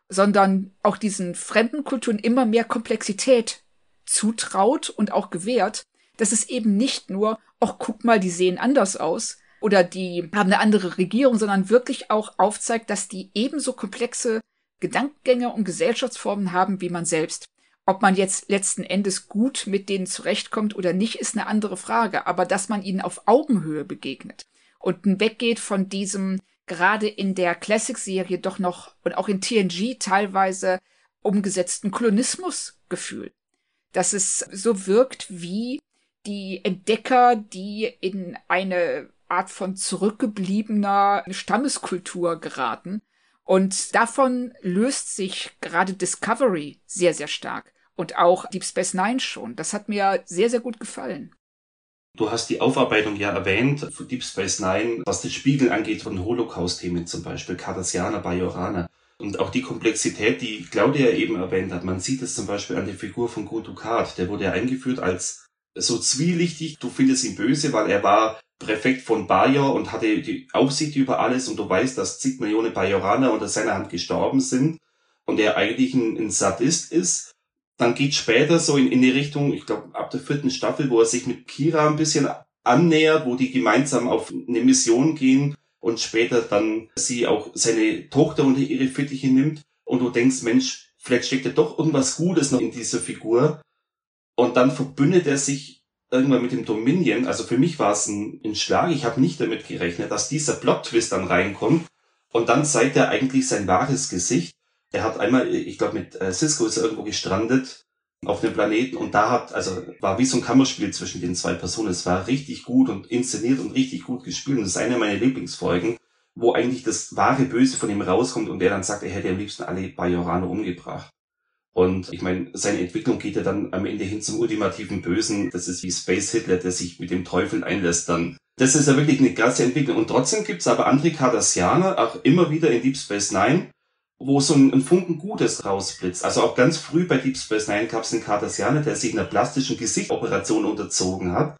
sondern 0.10 0.76
auch 0.82 0.98
diesen 0.98 1.36
fremden 1.36 1.84
Kulturen 1.84 2.20
immer 2.20 2.46
mehr 2.46 2.63
Komplexität 2.63 3.63
zutraut 4.06 4.89
und 4.89 5.12
auch 5.12 5.30
gewährt, 5.30 5.84
dass 6.15 6.32
es 6.32 6.50
eben 6.50 6.78
nicht 6.78 7.10
nur, 7.10 7.39
ach 7.60 7.76
guck 7.78 8.04
mal, 8.04 8.20
die 8.20 8.30
sehen 8.30 8.58
anders 8.58 8.96
aus 8.96 9.38
oder 9.60 9.84
die 9.84 10.30
haben 10.34 10.52
eine 10.52 10.60
andere 10.60 10.98
Regierung, 10.98 11.38
sondern 11.38 11.70
wirklich 11.70 12.10
auch 12.10 12.38
aufzeigt, 12.38 12.89
dass 12.89 13.08
die 13.08 13.32
ebenso 13.34 13.74
komplexe 13.74 14.41
Gedankengänge 14.80 15.52
und 15.52 15.63
Gesellschaftsformen 15.63 16.52
haben 16.52 16.82
wie 16.82 16.89
man 16.89 17.06
selbst. 17.06 17.48
Ob 17.89 18.02
man 18.02 18.15
jetzt 18.15 18.50
letzten 18.50 18.84
Endes 18.84 19.30
gut 19.30 19.63
mit 19.65 19.88
denen 19.88 20.08
zurechtkommt 20.08 20.76
oder 20.76 20.91
nicht, 20.91 21.15
ist 21.15 21.38
eine 21.38 21.47
andere 21.47 21.78
Frage. 21.78 22.28
Aber 22.28 22.45
dass 22.45 22.67
man 22.67 22.84
ihnen 22.84 23.00
auf 23.00 23.21
Augenhöhe 23.28 23.86
begegnet 23.86 24.45
und 24.78 25.21
weggeht 25.21 25.58
von 25.58 25.88
diesem 25.88 26.41
gerade 26.65 27.08
in 27.08 27.34
der 27.34 27.56
Classic-Serie 27.56 28.39
doch 28.39 28.60
noch 28.60 28.93
und 29.06 29.15
auch 29.15 29.30
in 29.30 29.39
TNG 29.39 30.00
teilweise 30.00 30.80
umgesetzten 31.21 31.89
Kolonismusgefühl. 31.89 33.32
Dass 33.93 34.12
es 34.12 34.39
so 34.52 34.86
wirkt 34.86 35.28
wie 35.30 35.80
die 36.26 36.60
Entdecker, 36.65 37.38
die 37.38 37.86
in 38.02 38.38
eine 38.50 39.10
Art 39.30 39.50
von 39.50 39.78
zurückgebliebener 39.78 41.23
Stammeskultur 41.30 42.41
geraten. 42.41 43.02
Und 43.45 43.95
davon 43.95 44.54
löst 44.60 45.15
sich 45.15 45.52
gerade 45.62 45.93
Discovery 45.93 46.82
sehr, 46.86 47.13
sehr 47.13 47.30
stark 47.30 47.73
und 47.97 48.17
auch 48.17 48.45
Deep 48.49 48.63
Space 48.63 48.93
Nine 48.93 49.19
schon. 49.19 49.55
Das 49.55 49.73
hat 49.73 49.89
mir 49.89 50.21
sehr, 50.25 50.49
sehr 50.49 50.62
gut 50.62 50.79
gefallen. 50.79 51.36
Du 52.15 52.31
hast 52.31 52.49
die 52.49 52.62
Aufarbeitung 52.62 53.15
ja 53.15 53.31
erwähnt 53.31 53.88
von 53.91 54.07
Deep 54.07 54.23
Space 54.23 54.60
Nine, 54.60 55.03
was 55.05 55.21
das 55.21 55.33
Spiegeln 55.33 55.71
angeht 55.71 56.01
von 56.01 56.23
Holocaust-Themen 56.23 57.05
zum 57.05 57.23
Beispiel, 57.23 57.55
Cardassianer, 57.55 58.19
Bajoraner. 58.19 58.89
Und 59.19 59.39
auch 59.39 59.49
die 59.49 59.63
Komplexität, 59.63 60.41
die 60.41 60.63
Claudia 60.63 61.10
eben 61.10 61.36
erwähnt 61.36 61.73
hat. 61.73 61.83
Man 61.83 61.99
sieht 61.99 62.21
es 62.21 62.36
zum 62.36 62.45
Beispiel 62.45 62.77
an 62.77 62.86
der 62.86 62.95
Figur 62.95 63.29
von 63.29 63.45
Gotukat. 63.45 64.17
Der 64.17 64.29
wurde 64.29 64.45
ja 64.45 64.51
eingeführt 64.51 64.99
als 64.99 65.47
so 65.73 65.97
zwielichtig. 65.97 66.77
Du 66.79 66.89
findest 66.89 67.23
ihn 67.23 67.36
böse, 67.36 67.73
weil 67.73 67.89
er 67.89 68.03
war 68.03 68.39
Präfekt 68.60 69.01
von 69.01 69.27
Bajor 69.27 69.73
und 69.73 69.91
hatte 69.91 70.21
die 70.21 70.47
Aufsicht 70.53 70.95
über 70.95 71.19
alles 71.19 71.47
und 71.47 71.57
du 71.57 71.69
weißt, 71.69 71.97
dass 71.97 72.19
zig 72.19 72.39
Millionen 72.39 72.73
Bajoraner 72.73 73.31
unter 73.31 73.47
seiner 73.47 73.75
Hand 73.75 73.89
gestorben 73.89 74.39
sind 74.39 74.79
und 75.25 75.39
er 75.39 75.57
eigentlich 75.57 75.93
ein, 75.93 76.17
ein 76.17 76.31
Sadist 76.31 76.91
ist 76.91 77.36
dann 77.78 77.96
geht 77.96 78.16
später 78.16 78.60
so 78.60 78.78
in, 78.78 78.92
in 78.92 79.02
die 79.02 79.12
Richtung, 79.12 79.54
ich 79.54 79.66
glaube, 79.66 79.96
ab 79.96 80.10
der 80.12 80.20
vierten 80.20 80.50
Staffel, 80.50 80.90
wo 80.90 81.00
er 81.00 81.06
sich 81.06 81.28
mit 81.28 81.48
Kira 81.48 81.88
ein 81.88 81.96
bisschen 81.96 82.28
annähert, 82.63 83.26
wo 83.26 83.36
die 83.36 83.52
gemeinsam 83.52 84.08
auf 84.08 84.32
eine 84.32 84.62
Mission 84.62 85.16
gehen 85.16 85.56
und 85.80 86.00
später 86.00 86.42
dann 86.42 86.90
sie 86.96 87.28
auch 87.28 87.52
seine 87.54 88.10
Tochter 88.10 88.44
unter 88.44 88.60
ihre 88.60 88.88
Fittiche 88.88 89.28
nimmt 89.28 89.62
und 89.86 90.00
du 90.00 90.10
denkst, 90.10 90.42
Mensch, 90.42 90.92
vielleicht 90.98 91.26
steckt 91.26 91.46
ja 91.46 91.52
doch 91.52 91.78
irgendwas 91.78 92.18
Gutes 92.18 92.52
noch 92.52 92.60
in 92.60 92.72
dieser 92.72 93.00
Figur. 93.00 93.62
Und 94.36 94.58
dann 94.58 94.72
verbündet 94.72 95.26
er 95.28 95.38
sich 95.38 95.84
irgendwann 96.12 96.42
mit 96.42 96.52
dem 96.52 96.66
Dominion. 96.66 97.26
Also 97.26 97.44
für 97.44 97.58
mich 97.58 97.80
war 97.80 97.94
es 97.94 98.08
ein, 98.08 98.42
ein 98.44 98.56
Schlag. 98.56 98.92
Ich 98.92 99.06
habe 99.06 99.22
nicht 99.22 99.40
damit 99.40 99.68
gerechnet, 99.68 100.12
dass 100.12 100.30
dieser 100.30 100.54
Plot-Twist 100.56 101.12
dann 101.12 101.28
reinkommt. 101.28 101.88
Und 102.34 102.50
dann 102.50 102.66
zeigt 102.66 102.98
er 102.98 103.10
eigentlich 103.10 103.48
sein 103.48 103.68
wahres 103.68 104.10
Gesicht. 104.10 104.54
Er 104.91 105.04
hat 105.04 105.19
einmal, 105.19 105.54
ich 105.54 105.78
glaube, 105.78 106.00
mit 106.00 106.19
äh, 106.19 106.32
Cisco 106.32 106.65
ist 106.65 106.78
er 106.78 106.84
irgendwo 106.84 107.04
gestrandet 107.04 107.86
auf 108.26 108.41
dem 108.41 108.54
Planeten 108.54 108.97
und 108.97 109.13
da 109.13 109.30
hat, 109.30 109.54
also 109.54 109.84
war 110.02 110.17
wie 110.17 110.26
so 110.26 110.38
ein 110.38 110.43
Kammerspiel 110.43 110.91
zwischen 110.91 111.21
den 111.21 111.36
zwei 111.36 111.54
Personen. 111.54 111.89
Es 111.89 112.06
war 112.06 112.28
richtig 112.28 112.63
gut 112.63 112.89
und 112.89 113.08
inszeniert 113.08 113.60
und 113.60 113.71
richtig 113.71 114.04
gut 114.04 114.23
gespielt. 114.23 114.58
Und 114.58 114.63
das 114.63 114.71
ist 114.71 114.78
eine 114.78 114.97
meiner 114.97 115.19
Lieblingsfolgen, 115.19 115.97
wo 116.36 116.54
eigentlich 116.54 116.84
das 116.84 117.15
wahre 117.15 117.45
Böse 117.45 117.78
von 117.78 117.89
ihm 117.89 118.02
rauskommt 118.02 118.50
und 118.50 118.62
er 118.62 118.69
dann 118.69 118.84
sagt, 118.84 119.04
er 119.04 119.10
hätte 119.10 119.30
am 119.30 119.38
liebsten 119.38 119.63
alle 119.63 119.89
Bajoraner 119.89 120.50
umgebracht. 120.50 121.12
Und 121.73 122.12
ich 122.12 122.23
meine, 122.23 122.50
seine 122.54 122.80
Entwicklung 122.80 123.19
geht 123.19 123.36
ja 123.36 123.43
dann 123.43 123.71
am 123.71 123.86
Ende 123.86 124.04
hin 124.04 124.21
zum 124.23 124.39
ultimativen 124.39 125.04
Bösen. 125.04 125.52
Das 125.52 125.67
ist 125.67 125.84
wie 125.84 125.91
Space 125.91 126.32
Hitler, 126.32 126.58
der 126.58 126.71
sich 126.71 127.00
mit 127.00 127.12
dem 127.12 127.23
Teufel 127.23 127.63
einlässt 127.63 128.10
dann. 128.10 128.36
Das 128.58 128.76
ist 128.76 128.88
ja 128.88 128.97
wirklich 128.97 129.19
eine 129.19 129.36
krasse 129.36 129.63
Entwicklung. 129.63 129.97
Und 129.97 130.08
trotzdem 130.08 130.43
gibt's 130.43 130.65
aber 130.65 130.88
andere 130.88 131.12
Cardassianer, 131.12 132.00
auch 132.00 132.23
immer 132.23 132.50
wieder 132.50 132.71
in 132.71 132.82
Deep 132.82 132.97
Space 132.97 133.32
Nine, 133.32 133.69
wo 134.19 134.39
so 134.39 134.56
ein, 134.56 134.73
ein 134.73 134.82
Funken 134.82 135.19
Gutes 135.19 135.63
rausblitzt. 135.65 136.25
Also 136.25 136.41
auch 136.41 136.56
ganz 136.56 136.77
früh 136.77 137.06
bei 137.06 137.17
Deep 137.17 137.38
Space 137.38 137.67
Nine 137.67 137.88
gab 137.88 138.03
es 138.03 138.13
einen 138.13 138.23
Cardassianer, 138.23 138.82
der 138.82 138.95
sich 138.95 139.13
einer 139.13 139.25
plastischen 139.25 139.77
Gesichtsoperation 139.77 140.65
unterzogen 140.65 141.34
hat, 141.34 141.58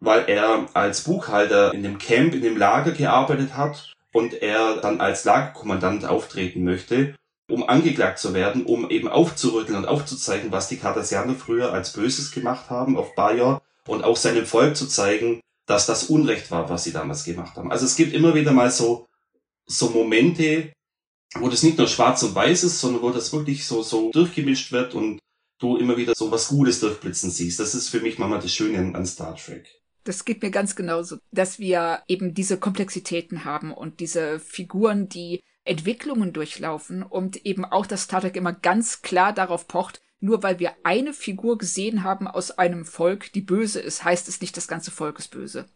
weil 0.00 0.24
er 0.28 0.66
als 0.74 1.02
Buchhalter 1.04 1.72
in 1.72 1.82
dem 1.82 1.98
Camp, 1.98 2.34
in 2.34 2.42
dem 2.42 2.56
Lager 2.56 2.92
gearbeitet 2.92 3.56
hat 3.56 3.94
und 4.12 4.34
er 4.34 4.76
dann 4.76 5.00
als 5.00 5.24
Lagerkommandant 5.24 6.04
auftreten 6.04 6.64
möchte, 6.64 7.14
um 7.48 7.68
angeklagt 7.68 8.18
zu 8.18 8.34
werden, 8.34 8.66
um 8.66 8.90
eben 8.90 9.08
aufzurütteln 9.08 9.78
und 9.78 9.86
aufzuzeigen, 9.86 10.50
was 10.50 10.68
die 10.68 10.78
Cardassianer 10.78 11.34
früher 11.34 11.72
als 11.72 11.92
Böses 11.92 12.32
gemacht 12.32 12.70
haben 12.70 12.96
auf 12.96 13.14
Bajor 13.14 13.62
und 13.86 14.04
auch 14.04 14.16
seinem 14.16 14.46
Volk 14.46 14.76
zu 14.76 14.86
zeigen, 14.86 15.40
dass 15.66 15.86
das 15.86 16.04
Unrecht 16.04 16.50
war, 16.50 16.68
was 16.68 16.84
sie 16.84 16.92
damals 16.92 17.24
gemacht 17.24 17.56
haben. 17.56 17.70
Also 17.70 17.86
es 17.86 17.94
gibt 17.94 18.12
immer 18.12 18.34
wieder 18.34 18.52
mal 18.52 18.70
so, 18.70 19.06
so 19.66 19.90
Momente, 19.90 20.72
wo 21.38 21.48
das 21.48 21.62
nicht 21.62 21.78
nur 21.78 21.86
schwarz 21.86 22.22
und 22.22 22.34
weiß 22.34 22.64
ist, 22.64 22.80
sondern 22.80 23.02
wo 23.02 23.10
das 23.10 23.32
wirklich 23.32 23.66
so, 23.66 23.82
so 23.82 24.10
durchgemischt 24.10 24.72
wird 24.72 24.94
und 24.94 25.20
du 25.60 25.76
immer 25.76 25.96
wieder 25.96 26.14
so 26.14 26.30
was 26.30 26.48
Gutes 26.48 26.80
durchblitzen 26.80 27.30
siehst. 27.30 27.60
Das 27.60 27.74
ist 27.74 27.88
für 27.88 28.00
mich 28.00 28.18
manchmal 28.18 28.40
das 28.40 28.52
Schöne 28.52 28.94
an 28.94 29.06
Star 29.06 29.36
Trek. 29.36 29.68
Das 30.04 30.24
geht 30.24 30.42
mir 30.42 30.50
ganz 30.50 30.74
genauso, 30.74 31.18
dass 31.30 31.58
wir 31.58 32.02
eben 32.08 32.34
diese 32.34 32.56
Komplexitäten 32.56 33.44
haben 33.44 33.72
und 33.72 34.00
diese 34.00 34.40
Figuren, 34.40 35.08
die 35.08 35.40
Entwicklungen 35.64 36.32
durchlaufen 36.32 37.02
und 37.02 37.44
eben 37.44 37.66
auch 37.66 37.86
das 37.86 38.04
Star 38.04 38.22
Trek 38.22 38.36
immer 38.36 38.54
ganz 38.54 39.02
klar 39.02 39.34
darauf 39.34 39.68
pocht, 39.68 40.00
nur 40.18 40.42
weil 40.42 40.58
wir 40.58 40.72
eine 40.84 41.12
Figur 41.12 41.58
gesehen 41.58 42.02
haben 42.02 42.26
aus 42.26 42.50
einem 42.50 42.84
Volk, 42.84 43.32
die 43.32 43.42
böse 43.42 43.80
ist, 43.80 44.04
heißt 44.04 44.28
es 44.28 44.40
nicht, 44.40 44.56
das 44.56 44.68
ganze 44.68 44.90
Volk 44.90 45.18
ist 45.18 45.28
böse. 45.28 45.66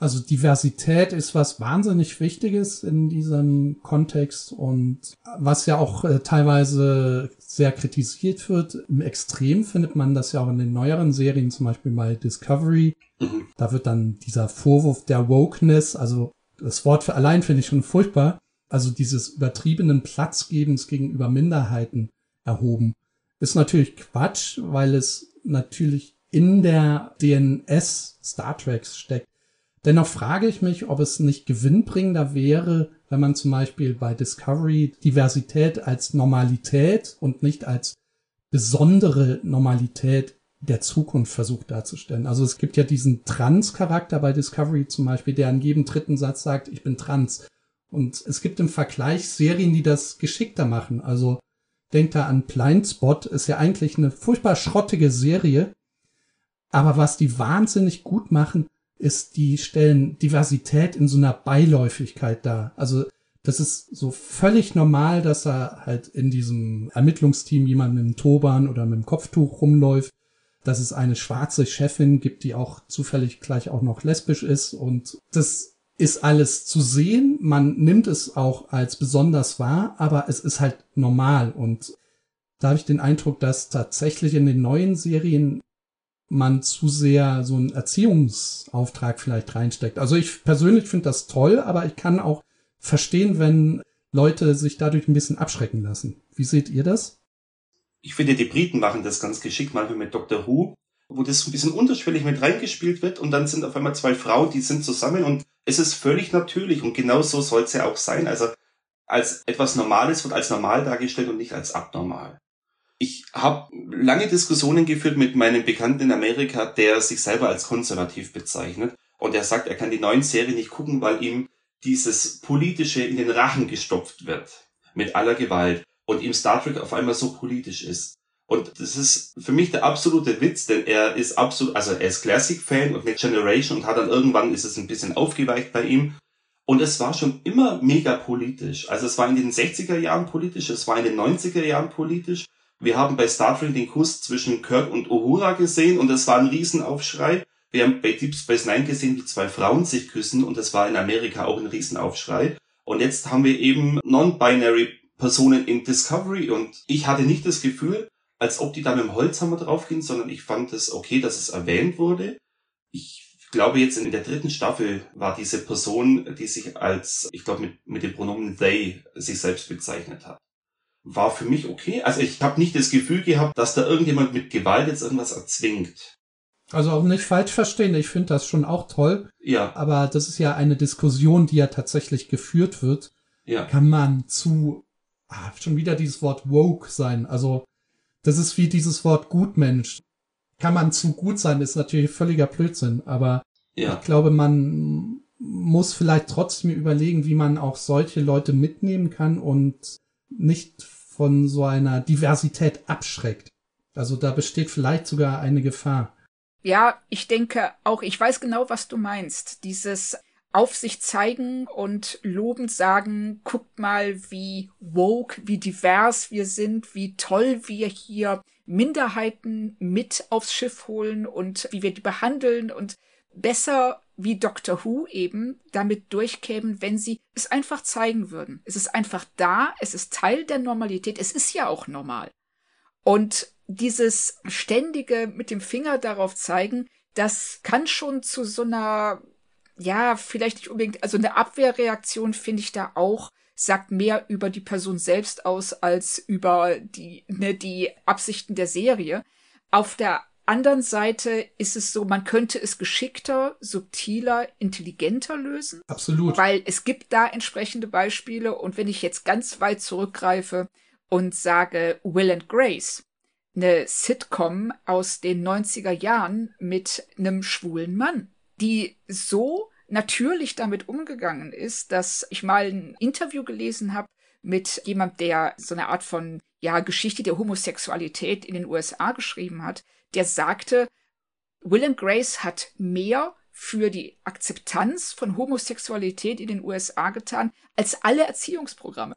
Also 0.00 0.20
Diversität 0.20 1.12
ist 1.12 1.34
was 1.34 1.60
wahnsinnig 1.60 2.20
Wichtiges 2.20 2.84
in 2.84 3.08
diesem 3.08 3.78
Kontext 3.82 4.52
und 4.52 5.00
was 5.38 5.66
ja 5.66 5.76
auch 5.76 6.04
äh, 6.04 6.20
teilweise 6.20 7.30
sehr 7.38 7.72
kritisiert 7.72 8.48
wird. 8.48 8.76
Im 8.88 9.00
Extrem 9.00 9.64
findet 9.64 9.96
man 9.96 10.14
das 10.14 10.30
ja 10.32 10.40
auch 10.40 10.48
in 10.48 10.58
den 10.58 10.72
neueren 10.72 11.12
Serien, 11.12 11.50
zum 11.50 11.66
Beispiel 11.66 11.90
bei 11.92 12.14
Discovery. 12.14 12.96
Mhm. 13.18 13.46
Da 13.56 13.72
wird 13.72 13.86
dann 13.86 14.18
dieser 14.20 14.48
Vorwurf 14.48 15.04
der 15.04 15.28
Wokeness, 15.28 15.96
also 15.96 16.32
das 16.60 16.84
Wort 16.84 17.04
für 17.04 17.14
allein 17.14 17.42
finde 17.42 17.60
ich 17.60 17.66
schon 17.66 17.82
furchtbar, 17.82 18.38
also 18.68 18.90
dieses 18.90 19.30
übertriebenen 19.30 20.02
Platzgebens 20.02 20.86
gegenüber 20.86 21.28
Minderheiten 21.28 22.10
erhoben. 22.44 22.94
Ist 23.40 23.54
natürlich 23.54 23.96
Quatsch, 23.96 24.58
weil 24.62 24.94
es 24.94 25.32
natürlich 25.44 26.16
in 26.30 26.62
der 26.62 27.16
DNS 27.20 28.18
Star 28.22 28.56
Treks 28.58 28.98
steckt. 28.98 29.27
Dennoch 29.88 30.06
frage 30.06 30.46
ich 30.46 30.60
mich, 30.60 30.90
ob 30.90 31.00
es 31.00 31.18
nicht 31.18 31.46
gewinnbringender 31.46 32.34
wäre, 32.34 32.90
wenn 33.08 33.20
man 33.20 33.34
zum 33.34 33.50
Beispiel 33.52 33.94
bei 33.94 34.12
Discovery 34.12 34.92
Diversität 35.02 35.82
als 35.82 36.12
Normalität 36.12 37.16
und 37.20 37.42
nicht 37.42 37.64
als 37.64 37.94
besondere 38.50 39.40
Normalität 39.42 40.36
der 40.60 40.82
Zukunft 40.82 41.32
versucht 41.32 41.70
darzustellen. 41.70 42.26
Also 42.26 42.44
es 42.44 42.58
gibt 42.58 42.76
ja 42.76 42.84
diesen 42.84 43.24
Trans-Charakter 43.24 44.18
bei 44.18 44.34
Discovery 44.34 44.86
zum 44.88 45.06
Beispiel, 45.06 45.32
der 45.32 45.48
an 45.48 45.62
jedem 45.62 45.86
dritten 45.86 46.18
Satz 46.18 46.42
sagt, 46.42 46.68
ich 46.68 46.82
bin 46.82 46.98
trans. 46.98 47.48
Und 47.90 48.22
es 48.26 48.42
gibt 48.42 48.60
im 48.60 48.68
Vergleich 48.68 49.26
Serien, 49.26 49.72
die 49.72 49.82
das 49.82 50.18
geschickter 50.18 50.66
machen. 50.66 51.00
Also 51.00 51.40
denkt 51.94 52.14
da 52.14 52.26
an 52.26 52.42
Blindspot, 52.42 53.24
ist 53.24 53.46
ja 53.46 53.56
eigentlich 53.56 53.96
eine 53.96 54.10
furchtbar 54.10 54.54
schrottige 54.54 55.10
Serie. 55.10 55.72
Aber 56.68 56.98
was 56.98 57.16
die 57.16 57.38
wahnsinnig 57.38 58.04
gut 58.04 58.30
machen, 58.30 58.66
ist, 58.98 59.36
die 59.36 59.58
stellen 59.58 60.18
Diversität 60.18 60.96
in 60.96 61.08
so 61.08 61.16
einer 61.16 61.32
Beiläufigkeit 61.32 62.44
dar. 62.44 62.72
Also 62.76 63.04
das 63.42 63.60
ist 63.60 63.96
so 63.96 64.10
völlig 64.10 64.74
normal, 64.74 65.22
dass 65.22 65.46
er 65.46 65.86
halt 65.86 66.08
in 66.08 66.30
diesem 66.30 66.90
Ermittlungsteam 66.92 67.66
jemand 67.66 67.94
mit 67.94 68.04
einem 68.04 68.16
Turban 68.16 68.68
oder 68.68 68.84
mit 68.84 68.96
einem 68.96 69.06
Kopftuch 69.06 69.62
rumläuft, 69.62 70.12
dass 70.64 70.80
es 70.80 70.92
eine 70.92 71.16
schwarze 71.16 71.64
Chefin 71.64 72.20
gibt, 72.20 72.44
die 72.44 72.54
auch 72.54 72.80
zufällig 72.88 73.40
gleich 73.40 73.70
auch 73.70 73.80
noch 73.82 74.02
lesbisch 74.04 74.42
ist 74.42 74.74
und 74.74 75.18
das 75.32 75.76
ist 75.96 76.24
alles 76.24 76.66
zu 76.66 76.80
sehen. 76.80 77.38
Man 77.40 77.76
nimmt 77.76 78.06
es 78.06 78.36
auch 78.36 78.70
als 78.70 78.96
besonders 78.96 79.58
wahr, 79.58 79.94
aber 79.98 80.28
es 80.28 80.40
ist 80.40 80.60
halt 80.60 80.76
normal 80.94 81.52
und 81.52 81.94
da 82.60 82.68
habe 82.68 82.78
ich 82.78 82.84
den 82.84 83.00
Eindruck, 83.00 83.40
dass 83.40 83.68
tatsächlich 83.68 84.34
in 84.34 84.46
den 84.46 84.60
neuen 84.60 84.96
Serien 84.96 85.60
man 86.28 86.62
zu 86.62 86.88
sehr 86.88 87.44
so 87.44 87.56
einen 87.56 87.72
Erziehungsauftrag 87.72 89.20
vielleicht 89.20 89.54
reinsteckt. 89.54 89.98
Also 89.98 90.16
ich 90.16 90.44
persönlich 90.44 90.86
finde 90.86 91.04
das 91.04 91.26
toll, 91.26 91.58
aber 91.58 91.86
ich 91.86 91.96
kann 91.96 92.20
auch 92.20 92.42
verstehen, 92.78 93.38
wenn 93.38 93.82
Leute 94.12 94.54
sich 94.54 94.76
dadurch 94.76 95.08
ein 95.08 95.14
bisschen 95.14 95.38
abschrecken 95.38 95.82
lassen. 95.82 96.22
Wie 96.34 96.44
seht 96.44 96.68
ihr 96.68 96.84
das? 96.84 97.18
Ich 98.02 98.14
finde, 98.14 98.34
die 98.34 98.44
Briten 98.44 98.78
machen 98.78 99.02
das 99.02 99.20
ganz 99.20 99.40
geschickt, 99.40 99.74
manchmal 99.74 99.98
mit 99.98 100.14
Dr. 100.14 100.46
Who, 100.46 100.74
wo 101.08 101.22
das 101.22 101.46
ein 101.46 101.52
bisschen 101.52 101.72
unterschwellig 101.72 102.24
mit 102.24 102.40
reingespielt 102.40 103.02
wird 103.02 103.18
und 103.18 103.30
dann 103.30 103.46
sind 103.46 103.64
auf 103.64 103.74
einmal 103.74 103.94
zwei 103.94 104.14
Frauen, 104.14 104.50
die 104.50 104.60
sind 104.60 104.84
zusammen 104.84 105.24
und 105.24 105.44
es 105.64 105.78
ist 105.78 105.94
völlig 105.94 106.32
natürlich 106.32 106.82
und 106.82 106.94
genau 106.94 107.22
so 107.22 107.40
soll 107.40 107.64
es 107.64 107.72
ja 107.72 107.86
auch 107.86 107.96
sein. 107.96 108.26
Also 108.26 108.48
als 109.06 109.42
etwas 109.46 109.76
Normales 109.76 110.24
wird 110.24 110.34
als 110.34 110.50
normal 110.50 110.84
dargestellt 110.84 111.28
und 111.28 111.38
nicht 111.38 111.52
als 111.54 111.74
abnormal. 111.74 112.38
Ich 112.98 113.24
habe 113.32 113.72
lange 113.90 114.26
Diskussionen 114.26 114.84
geführt 114.84 115.16
mit 115.16 115.36
meinem 115.36 115.64
Bekannten 115.64 116.02
in 116.02 116.12
Amerika, 116.12 116.66
der 116.66 117.00
sich 117.00 117.22
selber 117.22 117.48
als 117.48 117.64
konservativ 117.64 118.32
bezeichnet. 118.32 118.94
Und 119.18 119.34
er 119.34 119.44
sagt, 119.44 119.68
er 119.68 119.76
kann 119.76 119.90
die 119.90 120.00
neuen 120.00 120.22
Serien 120.22 120.56
nicht 120.56 120.70
gucken, 120.70 121.00
weil 121.00 121.22
ihm 121.22 121.48
dieses 121.84 122.40
Politische 122.40 123.02
in 123.02 123.16
den 123.16 123.30
Rachen 123.30 123.68
gestopft 123.68 124.26
wird. 124.26 124.50
Mit 124.94 125.14
aller 125.14 125.34
Gewalt. 125.34 125.84
Und 126.06 126.22
ihm 126.22 126.32
Star 126.32 126.62
Trek 126.62 126.78
auf 126.78 126.92
einmal 126.92 127.14
so 127.14 127.34
politisch 127.34 127.84
ist. 127.84 128.14
Und 128.46 128.80
das 128.80 128.96
ist 128.96 129.34
für 129.38 129.52
mich 129.52 129.70
der 129.70 129.84
absolute 129.84 130.40
Witz, 130.40 130.66
denn 130.66 130.86
er 130.86 131.16
ist 131.16 131.36
absolut, 131.36 131.76
also 131.76 131.92
er 131.92 132.08
ist 132.08 132.22
Classic-Fan 132.22 132.94
und 132.94 133.04
Next 133.04 133.20
Generation 133.20 133.78
und 133.78 133.86
hat 133.86 133.98
dann 133.98 134.08
irgendwann 134.08 134.54
ist 134.54 134.64
es 134.64 134.78
ein 134.78 134.86
bisschen 134.86 135.16
aufgeweicht 135.16 135.70
bei 135.70 135.82
ihm. 135.82 136.14
Und 136.64 136.80
es 136.80 136.98
war 136.98 137.12
schon 137.12 137.40
immer 137.44 137.80
mega 137.82 138.16
politisch. 138.16 138.88
Also 138.88 139.06
es 139.06 139.18
war 139.18 139.28
in 139.28 139.36
den 139.36 139.52
60er 139.52 139.98
Jahren 139.98 140.26
politisch, 140.26 140.70
es 140.70 140.88
war 140.88 140.98
in 140.98 141.04
den 141.04 141.20
90er 141.20 141.64
Jahren 141.64 141.90
politisch. 141.90 142.46
Wir 142.80 142.96
haben 142.96 143.16
bei 143.16 143.26
Star 143.26 143.58
Trek 143.58 143.74
den 143.74 143.88
Kuss 143.88 144.20
zwischen 144.20 144.62
Kirk 144.62 144.92
und 144.92 145.10
Uhura 145.10 145.52
gesehen 145.52 145.98
und 145.98 146.08
es 146.10 146.28
war 146.28 146.38
ein 146.38 146.46
Riesenaufschrei. 146.46 147.44
Wir 147.72 147.84
haben 147.84 148.00
bei 148.00 148.12
Deep 148.12 148.36
Space 148.36 148.66
Nine 148.66 148.84
gesehen, 148.84 149.16
wie 149.16 149.24
zwei 149.24 149.48
Frauen 149.48 149.84
sich 149.84 150.08
küssen 150.08 150.44
und 150.44 150.56
es 150.56 150.72
war 150.74 150.88
in 150.88 150.96
Amerika 150.96 151.44
auch 151.44 151.58
ein 151.58 151.66
Riesenaufschrei. 151.66 152.56
Und 152.84 153.00
jetzt 153.00 153.30
haben 153.30 153.42
wir 153.42 153.58
eben 153.58 153.98
non-binary 154.04 154.90
Personen 155.18 155.66
in 155.66 155.82
Discovery 155.82 156.50
und 156.50 156.84
ich 156.86 157.08
hatte 157.08 157.22
nicht 157.22 157.44
das 157.44 157.62
Gefühl, 157.62 158.08
als 158.38 158.60
ob 158.60 158.74
die 158.74 158.82
da 158.82 158.94
mit 158.94 159.04
dem 159.04 159.14
Holzhammer 159.14 159.56
draufgehen, 159.56 160.00
sondern 160.00 160.30
ich 160.30 160.42
fand 160.42 160.72
es 160.72 160.92
okay, 160.92 161.20
dass 161.20 161.36
es 161.36 161.48
erwähnt 161.48 161.98
wurde. 161.98 162.38
Ich 162.92 163.36
glaube 163.50 163.80
jetzt 163.80 163.98
in 163.98 164.12
der 164.12 164.22
dritten 164.22 164.50
Staffel 164.50 165.04
war 165.14 165.34
diese 165.34 165.58
Person, 165.58 166.36
die 166.38 166.46
sich 166.46 166.76
als, 166.76 167.28
ich 167.32 167.44
glaube 167.44 167.62
mit, 167.62 167.86
mit 167.86 168.04
dem 168.04 168.14
Pronomen 168.14 168.56
they 168.56 169.02
sich 169.16 169.40
selbst 169.40 169.68
bezeichnet 169.68 170.24
hat 170.24 170.38
war 171.04 171.30
für 171.30 171.44
mich 171.44 171.68
okay. 171.68 172.02
Also 172.02 172.20
ich 172.20 172.40
habe 172.42 172.60
nicht 172.60 172.74
das 172.74 172.90
Gefühl 172.90 173.22
gehabt, 173.22 173.56
dass 173.56 173.74
da 173.74 173.86
irgendjemand 173.86 174.34
mit 174.34 174.50
Gewalt 174.50 174.88
jetzt 174.88 175.02
irgendwas 175.02 175.32
erzwingt. 175.32 176.18
Also 176.70 176.90
auch 176.90 177.02
nicht 177.02 177.22
falsch 177.22 177.52
verstehen, 177.52 177.94
ich 177.94 178.08
finde 178.08 178.28
das 178.28 178.46
schon 178.46 178.64
auch 178.64 178.88
toll. 178.88 179.30
Ja. 179.40 179.74
Aber 179.74 180.06
das 180.06 180.28
ist 180.28 180.38
ja 180.38 180.54
eine 180.54 180.76
Diskussion, 180.76 181.46
die 181.46 181.56
ja 181.56 181.68
tatsächlich 181.68 182.28
geführt 182.28 182.82
wird. 182.82 183.10
Ja. 183.44 183.64
Kann 183.64 183.88
man 183.88 184.28
zu, 184.28 184.84
ah, 185.28 185.50
schon 185.58 185.76
wieder 185.76 185.94
dieses 185.94 186.20
Wort 186.20 186.50
woke 186.50 186.90
sein. 186.90 187.24
Also 187.24 187.64
das 188.22 188.36
ist 188.36 188.58
wie 188.58 188.68
dieses 188.68 189.04
Wort 189.04 189.30
Gutmensch. 189.30 190.02
Kann 190.58 190.74
man 190.74 190.92
zu 190.92 191.14
gut 191.14 191.38
sein, 191.38 191.62
ist 191.62 191.76
natürlich 191.76 192.10
völliger 192.10 192.46
Blödsinn. 192.46 193.02
Aber 193.06 193.42
ja. 193.74 193.94
ich 193.94 194.00
glaube, 194.04 194.30
man 194.30 195.20
muss 195.38 195.94
vielleicht 195.94 196.28
trotzdem 196.28 196.70
überlegen, 196.70 197.24
wie 197.24 197.36
man 197.36 197.56
auch 197.56 197.76
solche 197.76 198.20
Leute 198.20 198.52
mitnehmen 198.52 199.08
kann 199.08 199.38
und 199.38 199.98
nicht 200.38 200.82
von 200.82 201.48
so 201.48 201.64
einer 201.64 202.00
Diversität 202.00 202.80
abschreckt. 202.88 203.48
Also 203.94 204.16
da 204.16 204.30
besteht 204.30 204.70
vielleicht 204.70 205.06
sogar 205.06 205.40
eine 205.40 205.60
Gefahr. 205.60 206.16
Ja, 206.62 207.00
ich 207.08 207.28
denke 207.28 207.72
auch, 207.84 208.02
ich 208.02 208.18
weiß 208.18 208.40
genau, 208.40 208.70
was 208.70 208.88
du 208.88 208.96
meinst. 208.96 209.64
Dieses 209.64 210.16
auf 210.52 210.74
sich 210.74 211.00
zeigen 211.00 211.66
und 211.66 212.18
lobend 212.22 212.70
sagen, 212.70 213.40
guckt 213.44 213.78
mal, 213.78 214.18
wie 214.30 214.70
woke, 214.80 215.42
wie 215.44 215.58
divers 215.58 216.30
wir 216.30 216.46
sind, 216.46 216.94
wie 216.94 217.16
toll 217.16 217.60
wir 217.66 217.88
hier 217.88 218.42
Minderheiten 218.64 219.76
mit 219.78 220.26
aufs 220.30 220.52
Schiff 220.52 220.88
holen 220.88 221.26
und 221.26 221.68
wie 221.70 221.82
wir 221.82 221.92
die 221.92 222.00
behandeln 222.00 222.70
und 222.70 222.96
besser 223.34 224.02
wie 224.18 224.38
Doctor 224.38 224.84
Who 224.84 225.06
eben 225.06 225.60
damit 225.70 226.12
durchkämen, 226.12 226.82
wenn 226.82 226.98
sie 226.98 227.20
es 227.34 227.50
einfach 227.50 227.82
zeigen 227.82 228.30
würden. 228.30 228.60
Es 228.64 228.74
ist 228.74 228.94
einfach 228.94 229.24
da, 229.36 229.74
es 229.78 229.94
ist 229.94 230.12
Teil 230.12 230.44
der 230.44 230.58
Normalität, 230.58 231.18
es 231.20 231.30
ist 231.30 231.54
ja 231.54 231.68
auch 231.68 231.86
normal. 231.86 232.30
Und 233.04 233.46
dieses 233.68 234.40
ständige 234.44 235.28
mit 235.28 235.50
dem 235.50 235.60
Finger 235.60 235.98
darauf 235.98 236.34
zeigen, 236.34 236.88
das 237.14 237.60
kann 237.62 237.86
schon 237.86 238.22
zu 238.24 238.42
so 238.42 238.62
einer, 238.62 239.22
ja, 239.78 240.16
vielleicht 240.16 240.58
nicht 240.58 240.68
unbedingt, 240.68 241.02
also 241.02 241.16
eine 241.16 241.36
Abwehrreaktion 241.36 242.34
finde 242.34 242.60
ich 242.60 242.72
da 242.72 242.90
auch, 242.96 243.30
sagt 243.54 243.92
mehr 243.92 244.24
über 244.28 244.50
die 244.50 244.60
Person 244.60 244.98
selbst 244.98 245.46
aus 245.46 245.72
als 245.72 246.18
über 246.18 246.78
die, 246.80 247.24
ne, 247.28 247.54
die 247.54 247.90
Absichten 248.04 248.56
der 248.56 248.66
Serie. 248.66 249.24
Auf 249.70 249.96
der 249.96 250.22
anderen 250.48 250.82
Seite 250.82 251.46
ist 251.58 251.76
es 251.76 251.92
so, 251.92 252.04
man 252.04 252.24
könnte 252.24 252.60
es 252.60 252.78
geschickter, 252.78 253.56
subtiler, 253.60 254.48
intelligenter 254.58 255.36
lösen. 255.36 255.82
Absolut. 255.86 256.36
Weil 256.36 256.62
es 256.64 256.84
gibt 256.84 257.12
da 257.12 257.26
entsprechende 257.26 257.86
Beispiele 257.86 258.56
und 258.56 258.76
wenn 258.76 258.88
ich 258.88 259.02
jetzt 259.02 259.24
ganz 259.24 259.60
weit 259.60 259.80
zurückgreife 259.80 260.68
und 261.08 261.34
sage 261.34 262.00
Will 262.02 262.30
and 262.30 262.48
Grace, 262.48 263.02
eine 263.54 263.86
Sitcom 263.86 264.72
aus 264.86 265.20
den 265.20 265.46
90er 265.46 265.90
Jahren 265.90 266.54
mit 266.58 267.06
einem 267.18 267.42
schwulen 267.42 267.96
Mann, 267.96 268.32
die 268.60 268.96
so 269.06 269.70
natürlich 269.88 270.54
damit 270.54 270.88
umgegangen 270.88 271.52
ist, 271.52 271.92
dass 271.92 272.26
ich 272.30 272.42
mal 272.42 272.66
ein 272.66 272.96
Interview 273.00 273.42
gelesen 273.44 273.94
habe 273.94 274.08
mit 274.42 274.82
jemand, 274.84 275.20
der 275.20 275.54
so 275.56 275.74
eine 275.74 275.88
Art 275.88 276.02
von 276.02 276.40
ja 276.60 276.80
Geschichte 276.80 277.22
der 277.22 277.38
Homosexualität 277.38 278.44
in 278.44 278.54
den 278.54 278.66
USA 278.66 279.12
geschrieben 279.12 279.64
hat, 279.64 279.84
der 280.14 280.24
sagte, 280.24 280.88
Will 281.60 281.84
and 281.84 281.96
Grace 281.96 282.44
hat 282.44 282.72
mehr 282.76 283.34
für 283.50 283.90
die 283.90 284.18
Akzeptanz 284.22 285.12
von 285.12 285.36
Homosexualität 285.36 286.40
in 286.40 286.46
den 286.46 286.64
USA 286.64 287.10
getan 287.10 287.52
als 287.74 288.02
alle 288.04 288.24
Erziehungsprogramme. 288.24 289.16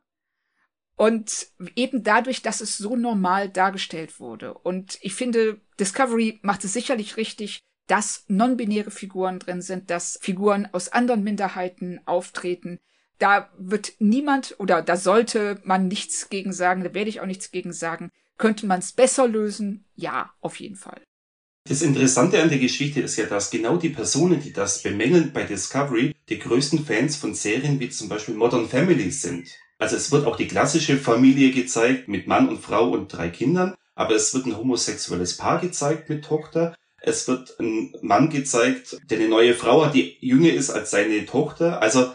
Und 0.95 1.47
eben 1.75 2.03
dadurch, 2.03 2.41
dass 2.41 2.61
es 2.61 2.77
so 2.77 2.95
normal 2.95 3.49
dargestellt 3.49 4.19
wurde. 4.19 4.53
Und 4.53 4.97
ich 5.01 5.15
finde, 5.15 5.61
Discovery 5.79 6.39
macht 6.41 6.63
es 6.63 6.73
sicherlich 6.73 7.17
richtig, 7.17 7.61
dass 7.87 8.25
non-binäre 8.27 8.91
Figuren 8.91 9.39
drin 9.39 9.61
sind, 9.61 9.89
dass 9.89 10.17
Figuren 10.21 10.67
aus 10.71 10.89
anderen 10.89 11.23
Minderheiten 11.23 11.99
auftreten. 12.05 12.79
Da 13.19 13.51
wird 13.57 13.93
niemand 13.99 14.55
oder 14.59 14.81
da 14.81 14.95
sollte 14.95 15.59
man 15.63 15.87
nichts 15.87 16.29
gegen 16.29 16.53
sagen, 16.53 16.83
da 16.83 16.93
werde 16.93 17.09
ich 17.09 17.21
auch 17.21 17.25
nichts 17.25 17.51
gegen 17.51 17.73
sagen. 17.73 18.11
Könnte 18.41 18.65
man 18.65 18.79
es 18.79 18.91
besser 18.91 19.27
lösen? 19.27 19.85
Ja, 19.95 20.31
auf 20.41 20.59
jeden 20.59 20.75
Fall. 20.75 20.99
Das 21.69 21.83
Interessante 21.83 22.41
an 22.41 22.49
der 22.49 22.57
Geschichte 22.57 22.99
ist 22.99 23.15
ja, 23.17 23.27
dass 23.27 23.51
genau 23.51 23.77
die 23.77 23.89
Personen, 23.89 24.41
die 24.41 24.51
das 24.51 24.81
bemängeln 24.81 25.31
bei 25.31 25.43
Discovery, 25.43 26.15
die 26.27 26.39
größten 26.39 26.83
Fans 26.83 27.15
von 27.17 27.35
Serien 27.35 27.79
wie 27.79 27.89
zum 27.89 28.09
Beispiel 28.09 28.33
Modern 28.33 28.67
Family 28.67 29.11
sind. 29.11 29.47
Also 29.77 29.95
es 29.95 30.11
wird 30.11 30.25
auch 30.25 30.37
die 30.37 30.47
klassische 30.47 30.97
Familie 30.97 31.51
gezeigt 31.51 32.07
mit 32.07 32.25
Mann 32.25 32.49
und 32.49 32.61
Frau 32.61 32.89
und 32.89 33.09
drei 33.09 33.29
Kindern, 33.29 33.75
aber 33.93 34.15
es 34.15 34.33
wird 34.33 34.47
ein 34.47 34.57
homosexuelles 34.57 35.37
Paar 35.37 35.61
gezeigt 35.61 36.09
mit 36.09 36.25
Tochter. 36.25 36.75
Es 36.99 37.27
wird 37.27 37.59
ein 37.59 37.93
Mann 38.01 38.31
gezeigt, 38.31 38.97
der 39.07 39.19
eine 39.19 39.29
neue 39.29 39.53
Frau 39.53 39.85
hat, 39.85 39.93
die 39.93 40.17
jünger 40.19 40.51
ist 40.51 40.71
als 40.71 40.89
seine 40.89 41.27
Tochter. 41.27 41.79
Also 41.79 42.11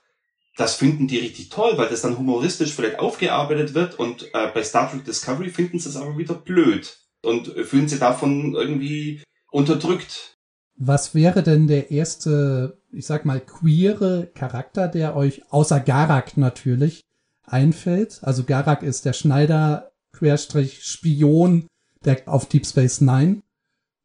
das 0.56 0.74
finden 0.74 1.06
die 1.06 1.18
richtig 1.18 1.50
toll, 1.50 1.76
weil 1.76 1.88
das 1.88 2.02
dann 2.02 2.18
humoristisch 2.18 2.72
vielleicht 2.72 2.98
aufgearbeitet 2.98 3.74
wird 3.74 3.98
und 3.98 4.24
äh, 4.34 4.48
bei 4.52 4.62
Star 4.62 4.90
Trek 4.90 5.04
Discovery 5.04 5.50
finden 5.50 5.78
sie 5.78 5.88
es 5.88 5.96
aber 5.96 6.16
wieder 6.16 6.34
blöd 6.34 6.98
und 7.22 7.48
fühlen 7.48 7.88
sie 7.88 7.98
davon 7.98 8.54
irgendwie 8.54 9.22
unterdrückt. 9.50 10.36
Was 10.78 11.14
wäre 11.14 11.42
denn 11.42 11.66
der 11.66 11.90
erste, 11.90 12.80
ich 12.92 13.06
sag 13.06 13.24
mal, 13.24 13.40
queere 13.40 14.30
Charakter, 14.34 14.88
der 14.88 15.16
euch 15.16 15.42
außer 15.50 15.80
Garak 15.80 16.36
natürlich 16.36 17.02
einfällt? 17.44 18.20
Also 18.22 18.44
Garak 18.44 18.82
ist 18.82 19.04
der 19.04 19.14
Schneider 19.14 19.92
Querstrich 20.12 20.84
Spion, 20.84 21.66
der 22.04 22.22
auf 22.26 22.46
Deep 22.46 22.66
Space 22.66 23.00
Nine 23.00 23.42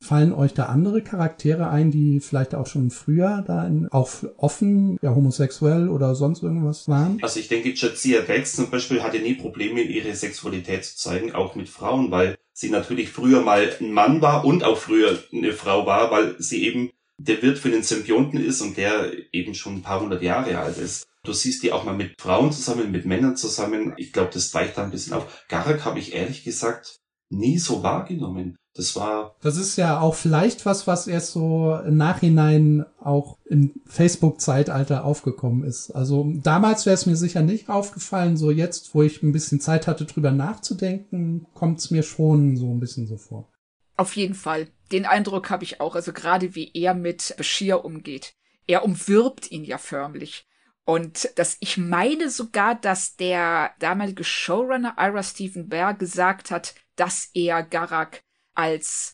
Fallen 0.03 0.33
euch 0.33 0.55
da 0.55 0.65
andere 0.65 1.03
Charaktere 1.03 1.69
ein, 1.69 1.91
die 1.91 2.19
vielleicht 2.19 2.55
auch 2.55 2.65
schon 2.65 2.89
früher 2.89 3.43
da 3.45 3.67
in, 3.67 3.87
auch 3.89 4.09
offen, 4.37 4.97
ja, 5.03 5.13
homosexuell 5.13 5.89
oder 5.89 6.15
sonst 6.15 6.41
irgendwas 6.41 6.87
waren? 6.87 7.19
Also 7.21 7.39
ich 7.39 7.47
denke, 7.47 7.73
Jadzia 7.75 8.21
Bex 8.21 8.53
zum 8.55 8.71
Beispiel 8.71 9.03
hatte 9.03 9.19
nie 9.19 9.35
Probleme, 9.35 9.81
ihre 9.81 10.15
Sexualität 10.15 10.83
zu 10.85 10.97
zeigen, 10.97 11.33
auch 11.33 11.53
mit 11.53 11.69
Frauen, 11.69 12.09
weil 12.09 12.35
sie 12.51 12.71
natürlich 12.71 13.09
früher 13.09 13.41
mal 13.41 13.69
ein 13.79 13.91
Mann 13.91 14.21
war 14.21 14.43
und 14.43 14.63
auch 14.63 14.77
früher 14.77 15.19
eine 15.31 15.53
Frau 15.53 15.85
war, 15.85 16.09
weil 16.09 16.35
sie 16.39 16.65
eben 16.65 16.89
der 17.17 17.41
Wirt 17.43 17.59
für 17.59 17.69
den 17.69 17.83
Symbionten 17.83 18.43
ist 18.43 18.61
und 18.61 18.77
der 18.77 19.11
eben 19.31 19.53
schon 19.53 19.75
ein 19.75 19.81
paar 19.83 20.01
hundert 20.01 20.23
Jahre 20.23 20.57
alt 20.57 20.77
ist. 20.77 21.05
Du 21.23 21.33
siehst 21.33 21.61
die 21.61 21.71
auch 21.71 21.83
mal 21.83 21.95
mit 21.95 22.19
Frauen 22.19 22.51
zusammen, 22.51 22.91
mit 22.91 23.05
Männern 23.05 23.35
zusammen. 23.35 23.93
Ich 23.97 24.11
glaube, 24.11 24.31
das 24.33 24.51
weicht 24.55 24.77
da 24.77 24.83
ein 24.83 24.91
bisschen 24.91 25.13
auf. 25.13 25.45
Garak 25.47 25.85
habe 25.85 25.99
ich 25.99 26.15
ehrlich 26.15 26.43
gesagt 26.43 26.97
nie 27.29 27.59
so 27.59 27.83
wahrgenommen. 27.83 28.57
Das 28.73 28.95
war. 28.95 29.35
Das 29.41 29.57
ist 29.57 29.75
ja 29.75 29.99
auch 29.99 30.15
vielleicht 30.15 30.65
was, 30.65 30.87
was 30.87 31.07
erst 31.07 31.33
so 31.33 31.77
im 31.85 31.97
Nachhinein 31.97 32.85
auch 33.01 33.37
im 33.45 33.81
Facebook-Zeitalter 33.85 35.03
aufgekommen 35.03 35.65
ist. 35.65 35.91
Also 35.91 36.31
damals 36.41 36.85
wäre 36.85 36.93
es 36.93 37.05
mir 37.05 37.17
sicher 37.17 37.41
nicht 37.41 37.69
aufgefallen. 37.69 38.37
So 38.37 38.49
jetzt, 38.49 38.95
wo 38.95 39.03
ich 39.03 39.23
ein 39.23 39.33
bisschen 39.33 39.59
Zeit 39.59 39.87
hatte, 39.87 40.05
drüber 40.05 40.31
nachzudenken, 40.31 41.47
kommt 41.53 41.79
es 41.79 41.91
mir 41.91 42.03
schon 42.03 42.55
so 42.55 42.71
ein 42.71 42.79
bisschen 42.79 43.07
so 43.07 43.17
vor. 43.17 43.49
Auf 43.97 44.15
jeden 44.15 44.35
Fall. 44.35 44.69
Den 44.93 45.05
Eindruck 45.05 45.49
habe 45.49 45.65
ich 45.65 45.81
auch. 45.81 45.95
Also 45.95 46.13
gerade 46.13 46.55
wie 46.55 46.71
er 46.73 46.93
mit 46.93 47.33
Bashir 47.37 47.83
umgeht. 47.83 48.35
Er 48.67 48.85
umwirbt 48.85 49.51
ihn 49.51 49.65
ja 49.65 49.77
förmlich. 49.77 50.47
Und 50.85 51.29
dass 51.35 51.57
ich 51.59 51.77
meine 51.77 52.29
sogar, 52.29 52.75
dass 52.75 53.17
der 53.17 53.71
damalige 53.79 54.23
Showrunner 54.23 54.95
Ira 54.97 55.23
Stephen 55.23 55.67
Bear 55.67 55.93
gesagt 55.93 56.51
hat, 56.51 56.73
dass 56.95 57.29
er 57.33 57.63
Garak 57.63 58.23
als, 58.53 59.13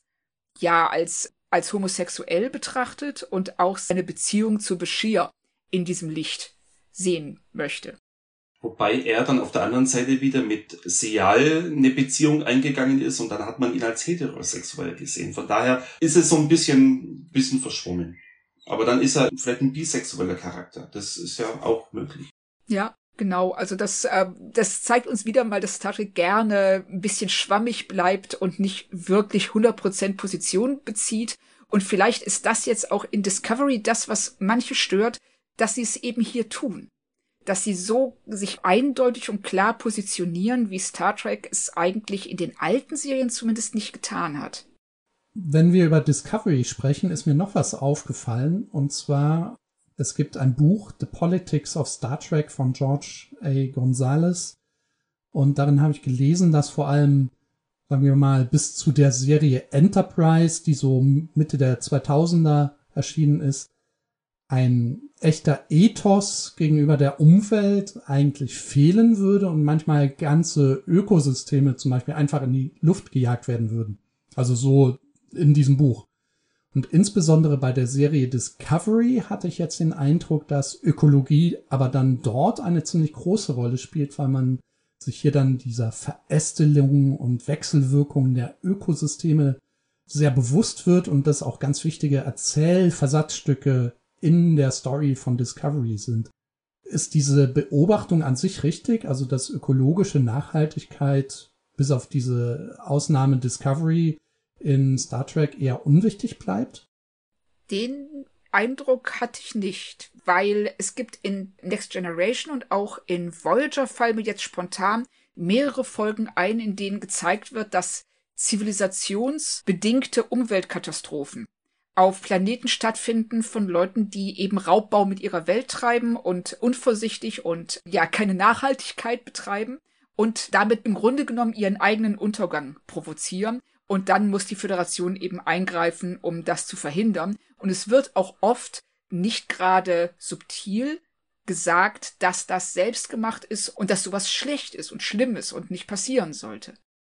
ja, 0.60 0.88
als, 0.88 1.34
als 1.50 1.73
homosexuell 1.73 2.50
betrachtet 2.50 3.23
und 3.23 3.60
auch 3.60 3.78
seine 3.78 4.04
Beziehung 4.04 4.60
zu 4.60 4.78
Bashir 4.78 5.32
in 5.71 5.86
diesem 5.86 6.10
Licht 6.10 6.56
sehen 6.91 7.39
möchte. 7.52 7.97
Wobei 8.62 9.02
er 9.02 9.23
dann 9.23 9.39
auf 9.39 9.52
der 9.52 9.63
anderen 9.63 9.86
Seite 9.86 10.19
wieder 10.19 10.41
mit 10.41 10.78
Sial 10.84 11.71
eine 11.71 11.91
Beziehung 11.91 12.43
eingegangen 12.43 13.02
ist 13.02 13.19
und 13.19 13.30
dann 13.30 13.45
hat 13.45 13.60
man 13.60 13.76
ihn 13.76 13.84
als 13.84 14.06
heterosexuell 14.08 14.95
gesehen. 14.95 15.34
Von 15.34 15.47
daher 15.47 15.86
ist 16.00 16.15
es 16.15 16.30
so 16.30 16.38
ein 16.38 16.47
bisschen, 16.47 17.30
bisschen 17.32 17.60
verschwommen. 17.60 18.17
Aber 18.65 18.84
dann 18.84 19.02
ist 19.02 19.15
er 19.15 19.30
vielleicht 19.38 19.62
ein 19.62 19.73
bisexueller 19.73 20.36
Charakter. 20.36 20.89
Das 20.91 21.17
ist 21.17 21.38
ja 21.38 21.47
auch 21.62 21.93
möglich. 21.93 22.30
Ja, 22.67 22.97
Genau, 23.17 23.51
also 23.51 23.75
das, 23.75 24.06
äh, 24.06 24.27
das 24.39 24.84
zeigt 24.84 25.08
uns 25.08 25.25
wieder 25.25 25.43
mal, 25.43 25.60
dass 25.60 25.75
Star 25.75 25.93
Trek 25.93 26.13
gerne 26.13 26.86
ein 26.88 27.01
bisschen 27.01 27.30
schwammig 27.30 27.88
bleibt 27.88 28.36
und 28.36 28.60
nicht 28.60 28.88
wirklich 28.91 29.47
100% 29.47 30.15
Position 30.17 30.80
bezieht. 30.86 31.36
Und 31.67 31.84
vielleicht 31.84 32.23
ist 32.23 32.45
das 32.45 32.65
jetzt 32.65 32.91
auch 32.91 33.06
in 33.10 33.23
Discovery 33.23 33.82
das, 33.82 34.08
was 34.08 34.38
manche 34.39 34.75
stört, 34.75 35.17
dass 35.58 35.75
sie 35.75 35.82
es 35.82 35.97
eben 35.97 36.21
hier 36.21 36.47
tun. 36.47 36.89
Dass 37.43 37.63
sie 37.63 37.73
so 37.73 38.17
sich 38.27 38.60
eindeutig 38.63 39.30
und 39.30 39.43
klar 39.43 39.77
positionieren, 39.77 40.69
wie 40.69 40.80
Star 40.80 41.15
Trek 41.15 41.49
es 41.51 41.75
eigentlich 41.75 42.30
in 42.30 42.38
den 42.38 42.58
alten 42.60 42.95
Serien 42.95 43.30
zumindest 43.30 43.73
nicht 43.73 43.93
getan 43.93 44.39
hat. 44.39 44.65
Wenn 45.34 45.73
wir 45.73 45.86
über 45.86 46.01
Discovery 46.01 46.63
sprechen, 46.63 47.10
ist 47.10 47.25
mir 47.25 47.36
noch 47.36 47.56
was 47.56 47.73
aufgefallen. 47.73 48.67
Und 48.71 48.91
zwar 48.91 49.56
es 49.98 50.14
gibt 50.14 50.38
ein 50.38 50.56
Buch, 50.56 50.92
The 51.00 51.08
Politics 51.08 51.76
of 51.76 51.88
Star 51.88 52.20
Trek 52.20 52.52
von 52.52 52.74
George 52.74 53.28
A. 53.42 53.66
Gonzalez. 53.74 54.58
Und 55.32 55.58
darin 55.58 55.82
habe 55.82 55.94
ich 55.94 56.04
gelesen, 56.04 56.52
dass 56.52 56.70
vor 56.70 56.88
allem, 56.88 57.32
sagen 57.90 58.04
wir 58.04 58.16
mal, 58.16 58.46
bis 58.46 58.76
zu 58.76 58.92
der 58.92 59.12
Serie 59.12 59.66
Enterprise, 59.72 60.64
die 60.64 60.76
so 60.76 61.02
Mitte 61.02 61.58
der 61.58 61.82
2000er 61.82 62.72
erschienen 62.94 63.42
ist, 63.42 63.72
ein 64.48 65.02
echter 65.20 65.66
Ethos 65.70 66.56
gegenüber 66.56 66.96
der 66.96 67.20
Umwelt 67.20 68.00
eigentlich 68.06 68.56
fehlen 68.56 69.18
würde 69.18 69.50
und 69.50 69.64
manchmal 69.64 70.10
ganze 70.10 70.84
Ökosysteme 70.88 71.76
zum 71.76 71.92
Beispiel 71.92 72.14
einfach 72.14 72.44
in 72.44 72.54
die 72.54 72.72
Luft 72.80 73.12
gejagt 73.12 73.48
werden 73.48 73.72
würden. 73.72 73.98
Also 74.36 74.56
so 74.56 75.00
in 75.32 75.54
diesem 75.54 75.76
Buch. 75.76 76.08
Und 76.78 76.86
insbesondere 76.86 77.58
bei 77.58 77.72
der 77.72 77.88
Serie 77.88 78.28
Discovery 78.28 79.24
hatte 79.28 79.48
ich 79.48 79.58
jetzt 79.58 79.80
den 79.80 79.94
Eindruck, 79.94 80.48
dass 80.48 80.80
Ökologie 80.84 81.58
aber 81.70 81.90
dann 81.90 82.22
dort 82.22 82.60
eine 82.60 82.84
ziemlich 82.84 83.13
große 83.13 83.54
Rolle 83.54 83.80
spielt, 83.80 84.16
weil 84.20 84.28
man 84.28 84.60
sich 85.04 85.20
hier 85.20 85.32
dann 85.32 85.58
dieser 85.58 85.92
Verästelung 85.92 87.18
und 87.18 87.48
Wechselwirkung 87.48 88.36
der 88.36 88.58
Ökosysteme 88.62 89.58
sehr 90.06 90.30
bewusst 90.30 90.86
wird 90.86 91.08
und 91.08 91.26
das 91.26 91.42
auch 91.42 91.58
ganz 91.58 91.84
wichtige 91.84 92.18
Erzählversatzstücke 92.18 93.94
in 94.22 94.56
der 94.56 94.70
Story 94.70 95.16
von 95.16 95.36
Discovery 95.36 95.98
sind. 95.98 96.30
Ist 96.84 97.16
diese 97.16 97.48
Beobachtung 97.48 98.22
an 98.22 98.36
sich 98.36 98.62
richtig? 98.62 99.08
Also, 99.08 99.26
dass 99.26 99.50
ökologische 99.50 100.20
Nachhaltigkeit 100.20 101.50
bis 101.76 101.90
auf 101.90 102.06
diese 102.06 102.78
Ausnahme 102.84 103.38
Discovery 103.38 104.20
in 104.60 104.98
Star 104.98 105.26
Trek 105.26 105.60
eher 105.60 105.86
unwichtig 105.86 106.39
bleibt? 106.39 106.88
Den 107.72 108.26
Eindruck 108.52 109.20
hatte 109.20 109.41
ich 109.43 109.56
nicht, 109.56 110.12
weil 110.26 110.74
es 110.78 110.96
gibt 110.96 111.20
in 111.22 111.54
Next 111.62 111.91
Generation 111.91 112.54
und 112.54 112.72
auch 112.72 113.00
in 113.06 113.34
Voyager 113.43 113.88
fallen 113.88 114.15
mir 114.15 114.24
jetzt 114.24 114.41
spontan 114.41 115.06
mehrere 115.36 115.84
Folgen 115.84 116.30
ein, 116.36 116.60
in 116.60 116.76
denen 116.76 117.00
gezeigt 117.00 117.54
wird, 117.54 117.74
dass 117.74 118.06
zivilisationsbedingte 118.36 120.24
Umweltkatastrophen 120.24 121.46
auf 121.95 122.22
Planeten 122.22 122.68
stattfinden 122.68 123.41
von 123.41 123.68
Leuten, 123.68 124.12
die 124.12 124.39
eben 124.39 124.60
Raubbau 124.60 125.05
mit 125.05 125.20
ihrer 125.20 125.47
Welt 125.47 125.68
treiben 125.68 126.16
und 126.16 126.53
unvorsichtig 126.60 127.43
und 127.43 127.82
ja 127.88 128.05
keine 128.05 128.36
Nachhaltigkeit 128.36 129.26
betreiben 129.26 129.80
und 130.16 130.53
damit 130.53 130.86
im 130.86 130.93
Grunde 130.93 131.26
genommen 131.26 131.53
ihren 131.53 131.78
eigenen 131.78 132.16
Untergang 132.16 132.78
provozieren 132.86 133.62
und 133.88 134.10
dann 134.10 134.30
muss 134.30 134.46
die 134.46 134.56
Föderation 134.56 135.16
eben 135.16 135.40
eingreifen, 135.40 136.18
um 136.22 136.44
das 136.44 136.68
zu 136.68 136.76
verhindern. 136.76 137.38
Und 137.58 137.70
es 137.70 137.90
wird 137.90 138.16
auch 138.16 138.36
oft 138.42 138.84
nicht 139.10 139.50
gerade 139.50 140.14
subtil 140.18 141.00
gesagt, 141.46 142.22
dass 142.22 142.46
das 142.46 142.74
selbst 142.74 143.10
gemacht 143.10 143.46
ist 143.46 143.70
und 143.70 143.90
dass 143.90 144.04
sowas 144.04 144.30
schlecht 144.30 144.76
ist 144.76 144.92
und 144.92 145.02
schlimm 145.02 145.38
ist 145.38 145.54
und 145.54 145.72
nicht 145.72 145.88
passieren 145.88 146.34
sollte. 146.34 146.74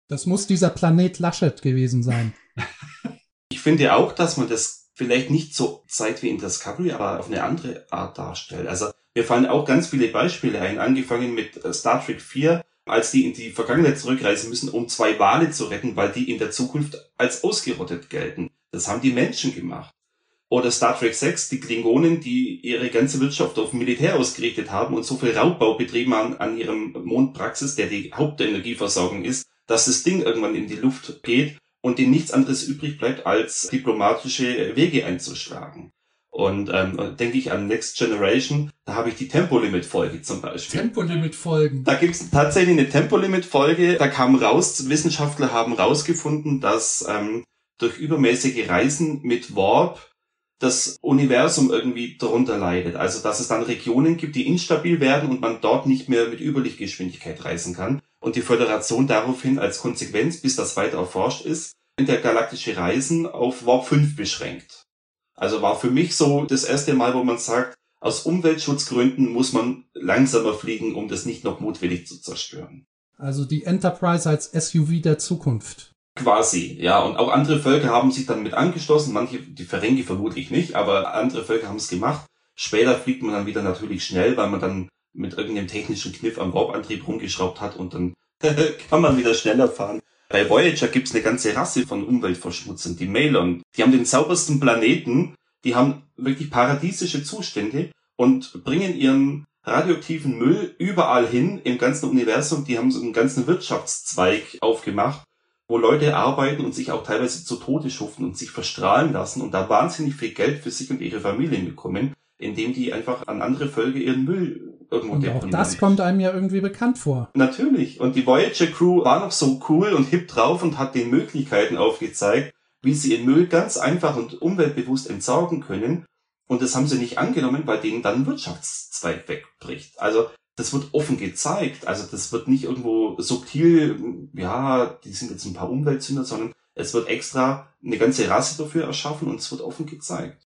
Das 0.09 0.27
muss 0.27 0.47
dieser 0.47 0.71
Planet 0.71 1.19
Laschet 1.19 1.63
gewesen 1.63 2.03
sein. 2.03 2.35
ich 3.51 3.61
finde 3.61 3.95
auch, 3.95 4.13
dass 4.13 4.39
man 4.39 4.49
das 4.49 4.91
vielleicht 4.95 5.31
nicht 5.31 5.55
so 5.55 5.85
zeigt 5.87 6.23
wie 6.23 6.31
in 6.31 6.39
Discovery, 6.39 6.93
aber 6.93 7.21
auf 7.21 7.27
eine 7.27 7.43
andere 7.43 7.87
Art 7.91 8.19
darstellt. 8.19 8.67
Also 8.67 8.91
mir 9.15 9.25
fallen 9.25 9.47
auch 9.47 9.67
ganz 9.67 9.89
viele 9.89 10.09
Beispiele 10.09 10.61
ein, 10.61 10.79
angefangen 10.79 11.35
mit 11.35 11.63
äh, 11.65 11.73
Star 11.73 12.05
Trek 12.05 12.21
4, 12.21 12.65
als 12.85 13.11
die 13.11 13.27
in 13.27 13.33
die 13.33 13.51
Vergangenheit 13.51 13.99
zurückreisen 13.99 14.51
müssen, 14.51 14.69
um 14.69 14.89
zwei 14.89 15.19
Wale 15.19 15.51
zu 15.51 15.67
retten, 15.67 15.97
weil 15.97 16.11
die 16.11 16.31
in 16.31 16.39
der 16.39 16.51
Zukunft 16.51 17.11
als 17.17 17.45
ausgerottet 17.45 18.11
gelten. 18.11 18.51
Das 18.71 18.89
haben 18.89 19.03
die 19.03 19.13
Menschen 19.13 19.55
gemacht. 19.55 19.95
Oder 20.49 20.71
Star 20.71 20.99
Trek 20.99 21.15
6, 21.15 21.49
die 21.49 21.61
Klingonen, 21.61 22.21
die 22.21 22.61
ihre 22.61 22.91
ganze 22.91 23.21
Wirtschaft 23.21 23.59
auf 23.59 23.73
Militär 23.73 24.17
ausgerichtet 24.17 24.71
haben 24.71 24.95
und 24.95 25.05
so 25.05 25.17
viel 25.17 25.37
Raubbau 25.37 25.79
betrieben 25.79 26.13
haben 26.13 26.37
an 26.37 26.59
ihrem 26.59 26.93
Mondpraxis, 27.05 27.75
der 27.75 27.87
die 27.87 28.13
Hauptenergieversorgung 28.13 29.25
ist, 29.25 29.47
dass 29.67 29.87
das 29.87 30.03
Ding 30.03 30.21
irgendwann 30.21 30.55
in 30.55 30.67
die 30.67 30.77
Luft 30.77 31.23
geht 31.23 31.57
und 31.81 31.99
denen 31.99 32.11
nichts 32.11 32.33
anderes 32.33 32.65
übrig 32.65 32.99
bleibt, 32.99 33.25
als 33.25 33.69
diplomatische 33.69 34.77
Wege 34.77 35.07
einzuschlagen. 35.07 35.91
Und 36.33 36.71
ähm, 36.73 37.17
denke 37.19 37.37
ich 37.37 37.53
an 37.53 37.67
Next 37.67 37.99
Generation, 37.99 38.71
da 38.87 38.95
habe 38.95 39.11
ich 39.11 39.17
die 39.17 39.29
Tempolimit-Folge 39.29 40.23
zum 40.23 40.41
Beispiel. 40.41 40.81
Tempolimit-Folgen. 40.81 41.85
Da 41.85 41.95
gibt 41.95 42.15
es 42.15 42.31
tatsächlich 42.31 42.79
eine 42.79 42.89
Tempolimit-Folge. 42.89 43.97
Da 43.99 44.09
kam 44.09 44.35
raus, 44.37 44.89
Wissenschaftler 44.89 45.53
haben 45.53 45.75
rausgefunden, 45.75 46.63
dass 46.63 47.07
ähm, 47.07 47.45
durch 47.79 47.99
übermäßige 47.99 48.67
Reisen 48.67 49.21
mit 49.23 49.55
Warp 49.55 50.11
das 50.59 50.97
Universum 51.03 51.71
irgendwie 51.71 52.17
darunter 52.17 52.57
leidet. 52.57 52.97
Also 52.97 53.23
dass 53.23 53.41
es 53.41 53.49
dann 53.49 53.63
Regionen 53.63 54.17
gibt, 54.17 54.35
die 54.35 54.47
instabil 54.47 55.01
werden 55.01 55.29
und 55.29 55.43
man 55.43 55.61
dort 55.61 55.87
nicht 55.87 56.09
mehr 56.09 56.29
mit 56.29 56.41
Überlichtgeschwindigkeit 56.41 57.45
reisen 57.45 57.75
kann. 57.75 58.01
Und 58.21 58.37
die 58.37 58.43
Föderation 58.43 59.07
daraufhin 59.07 59.59
als 59.59 59.81
Konsequenz, 59.81 60.41
bis 60.41 60.57
das 60.57 60.77
weiter 60.79 60.97
erforscht 60.97 61.45
ist, 61.45 61.73
intergalaktische 61.99 62.75
Reisen 62.77 63.27
auf 63.27 63.67
Warp 63.67 63.87
5 63.87 64.17
beschränkt. 64.17 64.82
Also 65.35 65.63
war 65.63 65.79
für 65.79 65.91
mich 65.91 66.17
so 66.17 66.45
das 66.45 66.65
erste 66.65 66.95
Mal, 66.95 67.15
wo 67.15 67.25
man 67.25 67.39
sagt, 67.39 67.75
aus 68.01 68.27
Umweltschutzgründen 68.27 69.33
muss 69.33 69.53
man 69.53 69.85
langsamer 69.95 70.55
fliegen, 70.55 70.95
um 70.95 71.09
das 71.09 71.25
nicht 71.25 71.45
noch 71.45 71.61
mutwillig 71.61 72.07
zu 72.07 72.21
zerstören. 72.21 72.87
Also 73.17 73.45
die 73.45 73.65
Enterprise 73.65 74.29
als 74.29 74.51
SUV 74.51 75.01
der 75.01 75.19
Zukunft. 75.19 75.93
Quasi, 76.17 76.77
ja. 76.81 77.01
Und 77.01 77.17
auch 77.17 77.31
andere 77.31 77.61
Völker 77.61 77.91
haben 77.91 78.11
sich 78.11 78.27
dann 78.27 78.43
mit 78.43 78.55
angeschlossen. 78.55 79.13
Manche, 79.15 79.39
die 79.41 79.65
Ferengi 79.65 80.03
vermutlich 80.03 80.51
nicht, 80.51 80.75
aber 80.75 81.15
andere 81.15 81.45
Völker 81.45 81.69
haben 81.69 81.77
es 81.77 81.89
gemacht. 81.89 82.27
Später 82.55 82.99
fliegt 82.99 83.23
man 83.23 83.33
dann 83.33 83.47
wieder 83.47 83.63
natürlich 83.63 84.05
schnell, 84.05 84.37
weil 84.37 84.51
man 84.51 84.61
dann 84.61 84.89
mit 85.15 85.35
irgendeinem 85.35 85.69
technischen 85.69 86.13
Kniff 86.13 86.39
am 86.39 86.53
Warp-Antrieb 86.53 87.07
rumgeschraubt 87.07 87.61
hat 87.61 87.77
und 87.77 87.95
dann 87.95 88.15
kann 88.91 89.01
man 89.01 89.17
wieder 89.17 89.35
schneller 89.35 89.69
fahren. 89.69 90.01
Bei 90.33 90.49
Voyager 90.49 90.89
gibt's 90.89 91.13
eine 91.13 91.23
ganze 91.23 91.55
Rasse 91.55 91.87
von 91.87 92.05
Umweltverschmutzern, 92.05 92.97
die 92.97 93.07
Malon. 93.07 93.63
Die 93.77 93.83
haben 93.83 93.93
den 93.93 94.07
saubersten 94.07 94.61
Planeten, 94.61 95.35
die 95.63 95.75
haben 95.75 96.03
wirklich 96.17 96.51
paradiesische 96.51 97.23
Zustände 97.23 97.91
und 98.17 98.65
bringen 98.65 98.97
ihren 98.97 99.45
radioaktiven 99.65 100.39
Müll 100.39 100.75
überall 100.79 101.29
hin 101.29 101.61
im 101.65 101.77
ganzen 101.77 102.09
Universum. 102.09 102.65
Die 102.65 102.79
haben 102.79 102.91
so 102.91 103.01
einen 103.01 103.13
ganzen 103.13 103.47
Wirtschaftszweig 103.47 104.59
aufgemacht 104.61 105.23
wo 105.69 105.79
Leute 105.79 106.15
arbeiten 106.15 106.67
und 106.67 106.75
sich 106.75 106.91
auch 106.91 107.03
teilweise 107.03 107.47
zu 107.47 107.57
Tode 107.57 107.89
schuften 107.89 108.27
und 108.27 108.37
sich 108.37 108.51
verstrahlen 108.51 109.15
lassen 109.15 109.41
und 109.41 109.55
da 109.55 109.71
wahnsinnig 109.71 110.15
viel 110.15 110.35
Geld 110.35 110.63
für 110.63 110.71
sich 110.71 110.91
und 110.91 111.01
ihre 111.01 111.21
Familien 111.21 111.65
bekommen, 111.65 112.13
indem 112.37 112.75
die 112.75 112.93
einfach 112.93 113.27
an 113.27 113.41
andere 113.41 113.69
Völker 113.69 113.97
ihren 113.97 114.27
Müll 114.27 114.72
irgendwo 114.93 115.15
und 115.15 115.23
deponieren. 115.23 115.55
Auch 115.55 115.59
das 115.59 115.79
kommt 115.79 116.01
einem 116.01 116.21
ja 116.21 116.33
irgendwie 116.33 116.61
bekannt 116.61 116.99
vor. 116.99 117.31
Natürlich. 117.35 117.99
Und 118.01 118.15
die 118.15 118.27
Voyager 118.27 118.67
Crew 118.67 119.05
war 119.05 119.21
noch 119.21 119.33
so 119.33 119.61
cool 119.69 119.95
und 119.95 120.05
hip 120.05 120.29
drauf 120.29 120.63
und 120.63 120.79
hat 120.79 120.95
den 120.95 121.11
Möglichkeiten 121.11 121.77
aufgezeigt, 121.77 122.55
wie 122.83 122.95
sie 122.95 123.15
ihren 123.15 123.27
Müll 123.27 123.47
ganz 123.47 123.77
einfach 123.77 124.17
und 124.17 124.41
umweltbewusst 124.41 125.09
entsorgen 125.09 125.61
können. 125.61 126.05
Und 126.49 126.63
das 126.63 126.77
haben 126.77 126.87
sie 126.87 126.99
nicht 126.99 127.19
angenommen, 127.19 127.63
weil 127.65 127.81
denen 127.81 128.03
dann 128.03 128.27
Wirtschaftszweig 128.27 129.29
wegbricht. 129.29 130.01
Also 130.01 130.27
das 130.57 130.73
wird 130.73 130.93
offen 130.93 131.17
gezeigt. 131.17 131.87
Also 131.87 132.07
das 132.11 132.33
wird 132.33 132.49
nicht 132.49 132.65
irgendwo 132.65 133.17
subtil, 133.19 134.29
ja, 134.35 134.99
die 135.05 135.13
sind 135.13 135.31
jetzt 135.31 135.47
ein 135.47 135.55
paar 135.55 135.71
Umweltsünder, 135.71 136.25
sondern 136.25 136.53
es 136.75 136.93
wird 136.95 137.09
extra 137.09 137.69
eine 137.85 137.99
ganze 137.99 138.29
Rasse 138.29 138.63
dafür 138.63 138.85
erschaffen 138.85 139.29
und 139.29 139.41
es 139.41 139.51
wird 139.51 139.63
offen 139.63 139.87
gezeigt. 139.87 140.47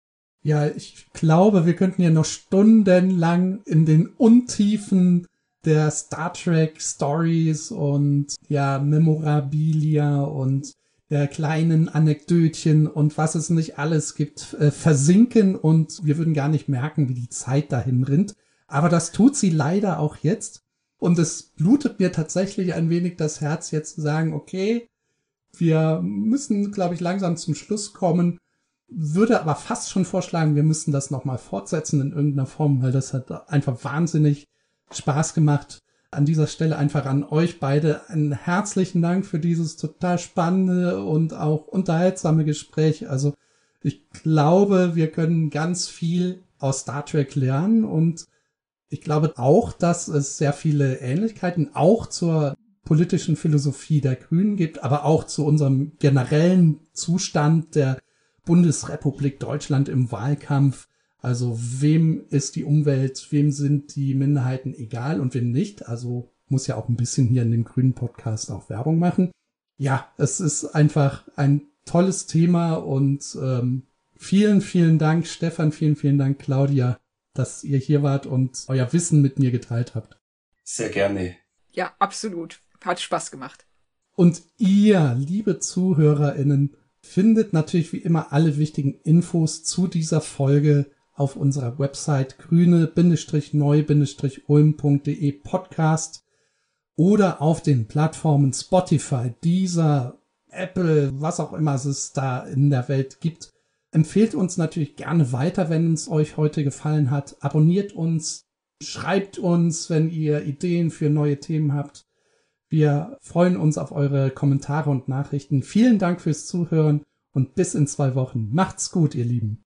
Ja, 0.47 0.69
ich 0.69 1.09
glaube, 1.13 1.67
wir 1.67 1.75
könnten 1.75 2.03
ja 2.03 2.11
noch 2.11 2.25
stundenlang 2.25 3.63
in 3.65 3.85
den 3.85 4.07
Untiefen 4.07 5.27
der 5.65 5.91
Star 5.91 6.33
Trek 6.33 6.81
Stories 6.81 7.73
und 7.73 8.37
ja, 8.47 8.79
Memorabilia 8.79 10.23
und 10.23 10.73
der 11.11 11.27
kleinen 11.27 11.89
Anekdötchen 11.89 12.87
und 12.87 13.19
was 13.19 13.35
es 13.35 13.51
nicht 13.51 13.81
alles 13.81 14.15
gibt, 14.15 14.55
äh, 14.55 14.71
versinken 14.71 15.57
und 15.57 15.99
wir 16.05 16.17
würden 16.17 16.33
gar 16.33 16.49
nicht 16.49 16.69
merken, 16.69 17.09
wie 17.09 17.15
die 17.15 17.29
Zeit 17.29 17.73
dahin 17.73 18.05
rinnt. 18.05 18.37
Aber 18.69 18.89
das 18.89 19.11
tut 19.11 19.35
sie 19.35 19.51
leider 19.51 19.99
auch 19.99 20.19
jetzt. 20.19 20.63
Und 20.99 21.19
es 21.19 21.43
blutet 21.43 21.99
mir 21.99 22.13
tatsächlich 22.13 22.73
ein 22.73 22.89
wenig 22.89 23.17
das 23.17 23.41
Herz, 23.41 23.73
jetzt 23.73 23.97
zu 23.97 24.01
sagen, 24.01 24.33
okay, 24.33 24.87
wir 25.57 26.01
müssen, 26.05 26.71
glaube 26.71 26.95
ich, 26.95 27.01
langsam 27.01 27.37
zum 27.37 27.57
Schluss 27.57 27.95
kommen. 27.95 28.39
Würde 28.89 29.41
aber 29.41 29.57
fast 29.57 29.91
schon 29.91 30.05
vorschlagen, 30.05 30.55
wir 30.55 30.63
müssen 30.63 30.93
das 30.93 31.11
nochmal 31.11 31.39
fortsetzen 31.39 32.01
in 32.01 32.13
irgendeiner 32.13 32.47
Form, 32.47 32.83
weil 32.83 32.93
das 32.93 33.13
hat 33.13 33.51
einfach 33.51 33.83
wahnsinnig 33.83 34.47
Spaß 34.93 35.35
gemacht. 35.35 35.81
An 36.13 36.25
dieser 36.25 36.47
Stelle 36.47 36.77
einfach 36.79 37.05
an 37.05 37.25
euch 37.25 37.59
beide 37.59 38.09
einen 38.09 38.33
herzlichen 38.33 39.03
Dank 39.03 39.27
für 39.27 39.41
dieses 39.41 39.77
total 39.77 40.19
spannende 40.19 41.03
und 41.03 41.35
auch 41.35 41.67
unterhaltsame 41.67 42.45
Gespräch. 42.45 43.11
Also 43.11 43.35
ich 43.83 44.09
glaube, 44.11 44.95
wir 44.95 45.11
können 45.11 45.51
ganz 45.51 45.89
viel 45.89 46.43
aus 46.59 46.81
Star 46.81 47.05
Trek 47.05 47.35
lernen 47.35 47.85
und 47.85 48.27
ich 48.89 49.01
glaube 49.01 49.33
auch, 49.37 49.73
dass 49.73 50.09
es 50.09 50.39
sehr 50.39 50.53
viele 50.53 51.01
Ähnlichkeiten 51.01 51.75
auch 51.75 52.07
zur 52.07 52.57
politischen 52.85 53.37
Philosophie 53.37 54.01
der 54.01 54.15
Grünen 54.15 54.57
gibt, 54.57 54.83
aber 54.85 55.05
auch 55.05 55.25
zu 55.25 55.45
unserem 55.45 55.93
generellen 55.99 56.79
Zustand 56.93 57.75
der 57.75 57.99
Bundesrepublik 58.47 59.39
Deutschland 59.39 59.91
im 59.91 60.11
Wahlkampf. 60.11 60.89
Also 61.19 61.59
wem 61.61 62.25
ist 62.31 62.57
die 62.57 62.65
Umwelt, 62.65 63.29
wem 63.31 63.53
sind 63.53 63.95
die 63.95 64.15
Minderheiten 64.15 64.75
egal 64.75 65.21
und 65.21 65.35
wem 65.35 65.51
nicht. 65.51 65.87
Also 65.87 66.33
muss 66.49 66.67
ja 66.67 66.77
auch 66.77 66.89
ein 66.89 66.97
bisschen 66.97 67.27
hier 67.27 67.43
in 67.43 67.51
dem 67.51 67.65
Grünen 67.65 67.93
Podcast 67.93 68.51
auch 68.51 68.71
Werbung 68.71 68.99
machen. 68.99 69.31
Ja, 69.77 70.11
es 70.17 70.41
ist 70.41 70.65
einfach 70.65 71.29
ein 71.37 71.67
tolles 71.85 72.27
Thema 72.27 72.77
und 72.77 73.37
ähm, 73.39 73.83
vielen, 74.17 74.63
vielen 74.63 74.99
Dank, 74.99 75.27
Stefan, 75.27 75.73
vielen, 75.73 75.97
vielen 75.97 76.17
Dank, 76.17 76.39
Claudia 76.39 76.99
dass 77.37 77.65
ihr 77.65 77.79
hier 77.79 78.03
wart 78.03 78.27
und 78.27 78.65
euer 78.69 78.93
Wissen 78.93 79.23
mit 79.23 79.39
mir 79.39 79.51
geteilt 79.51 79.95
habt. 79.95 80.19
Sehr 80.65 80.89
gerne. 80.89 81.37
Ja, 81.73 81.95
absolut. 81.99 82.61
Hat 82.85 83.01
Spaß 83.01 83.31
gemacht. 83.31 83.67
Und 84.15 84.43
ihr, 84.57 85.15
liebe 85.19 85.59
ZuhörerInnen, 85.59 86.77
findet 87.07 87.53
natürlich 87.53 87.93
wie 87.93 87.99
immer 87.99 88.33
alle 88.33 88.59
wichtigen 88.59 88.95
Infos 89.05 89.63
zu 89.65 89.87
dieser 89.87 90.21
Folge 90.21 90.87
auf 91.15 91.37
unserer 91.37 91.79
Website 91.79 92.39
grüne-neu-ulm.de 92.39 95.33
Podcast 95.33 96.25
oder 96.97 97.41
auf 97.41 97.63
den 97.63 97.87
Plattformen 97.87 98.53
Spotify, 98.53 99.33
Deezer, 99.43 100.19
Apple, 100.51 101.13
was 101.21 101.41
auch 101.41 101.53
immer 101.53 101.75
es 101.75 102.13
da 102.13 102.41
in 102.41 102.71
der 102.71 102.89
Welt 102.89 103.21
gibt. 103.21 103.53
Empfehlt 103.93 104.35
uns 104.35 104.57
natürlich 104.57 104.97
gerne 104.97 105.33
weiter, 105.33 105.71
wenn 105.71 105.93
es 105.93 106.09
euch 106.09 106.37
heute 106.37 106.65
gefallen 106.65 107.11
hat. 107.11 107.37
Abonniert 107.41 107.93
uns, 107.93 108.47
schreibt 108.83 109.39
uns, 109.39 109.91
wenn 109.91 110.11
ihr 110.11 110.45
Ideen 110.45 110.91
für 110.91 111.09
neue 111.09 111.41
Themen 111.41 111.73
habt. 111.73 112.06
Wir 112.69 113.17
freuen 113.21 113.57
uns 113.57 113.79
auf 113.79 113.93
eure 113.93 114.31
Kommentare 114.31 114.91
und 114.91 115.07
Nachrichten. 115.07 115.63
Vielen 115.63 116.01
Dank 116.01 116.21
fürs 116.21 116.47
Zuhören 116.47 117.03
und 117.33 117.55
bis 117.55 117.77
in 117.77 117.87
zwei 117.87 118.17
Wochen. 118.17 118.49
Macht's 118.53 118.91
gut, 118.91 119.15
ihr 119.15 119.25
Lieben. 119.25 119.63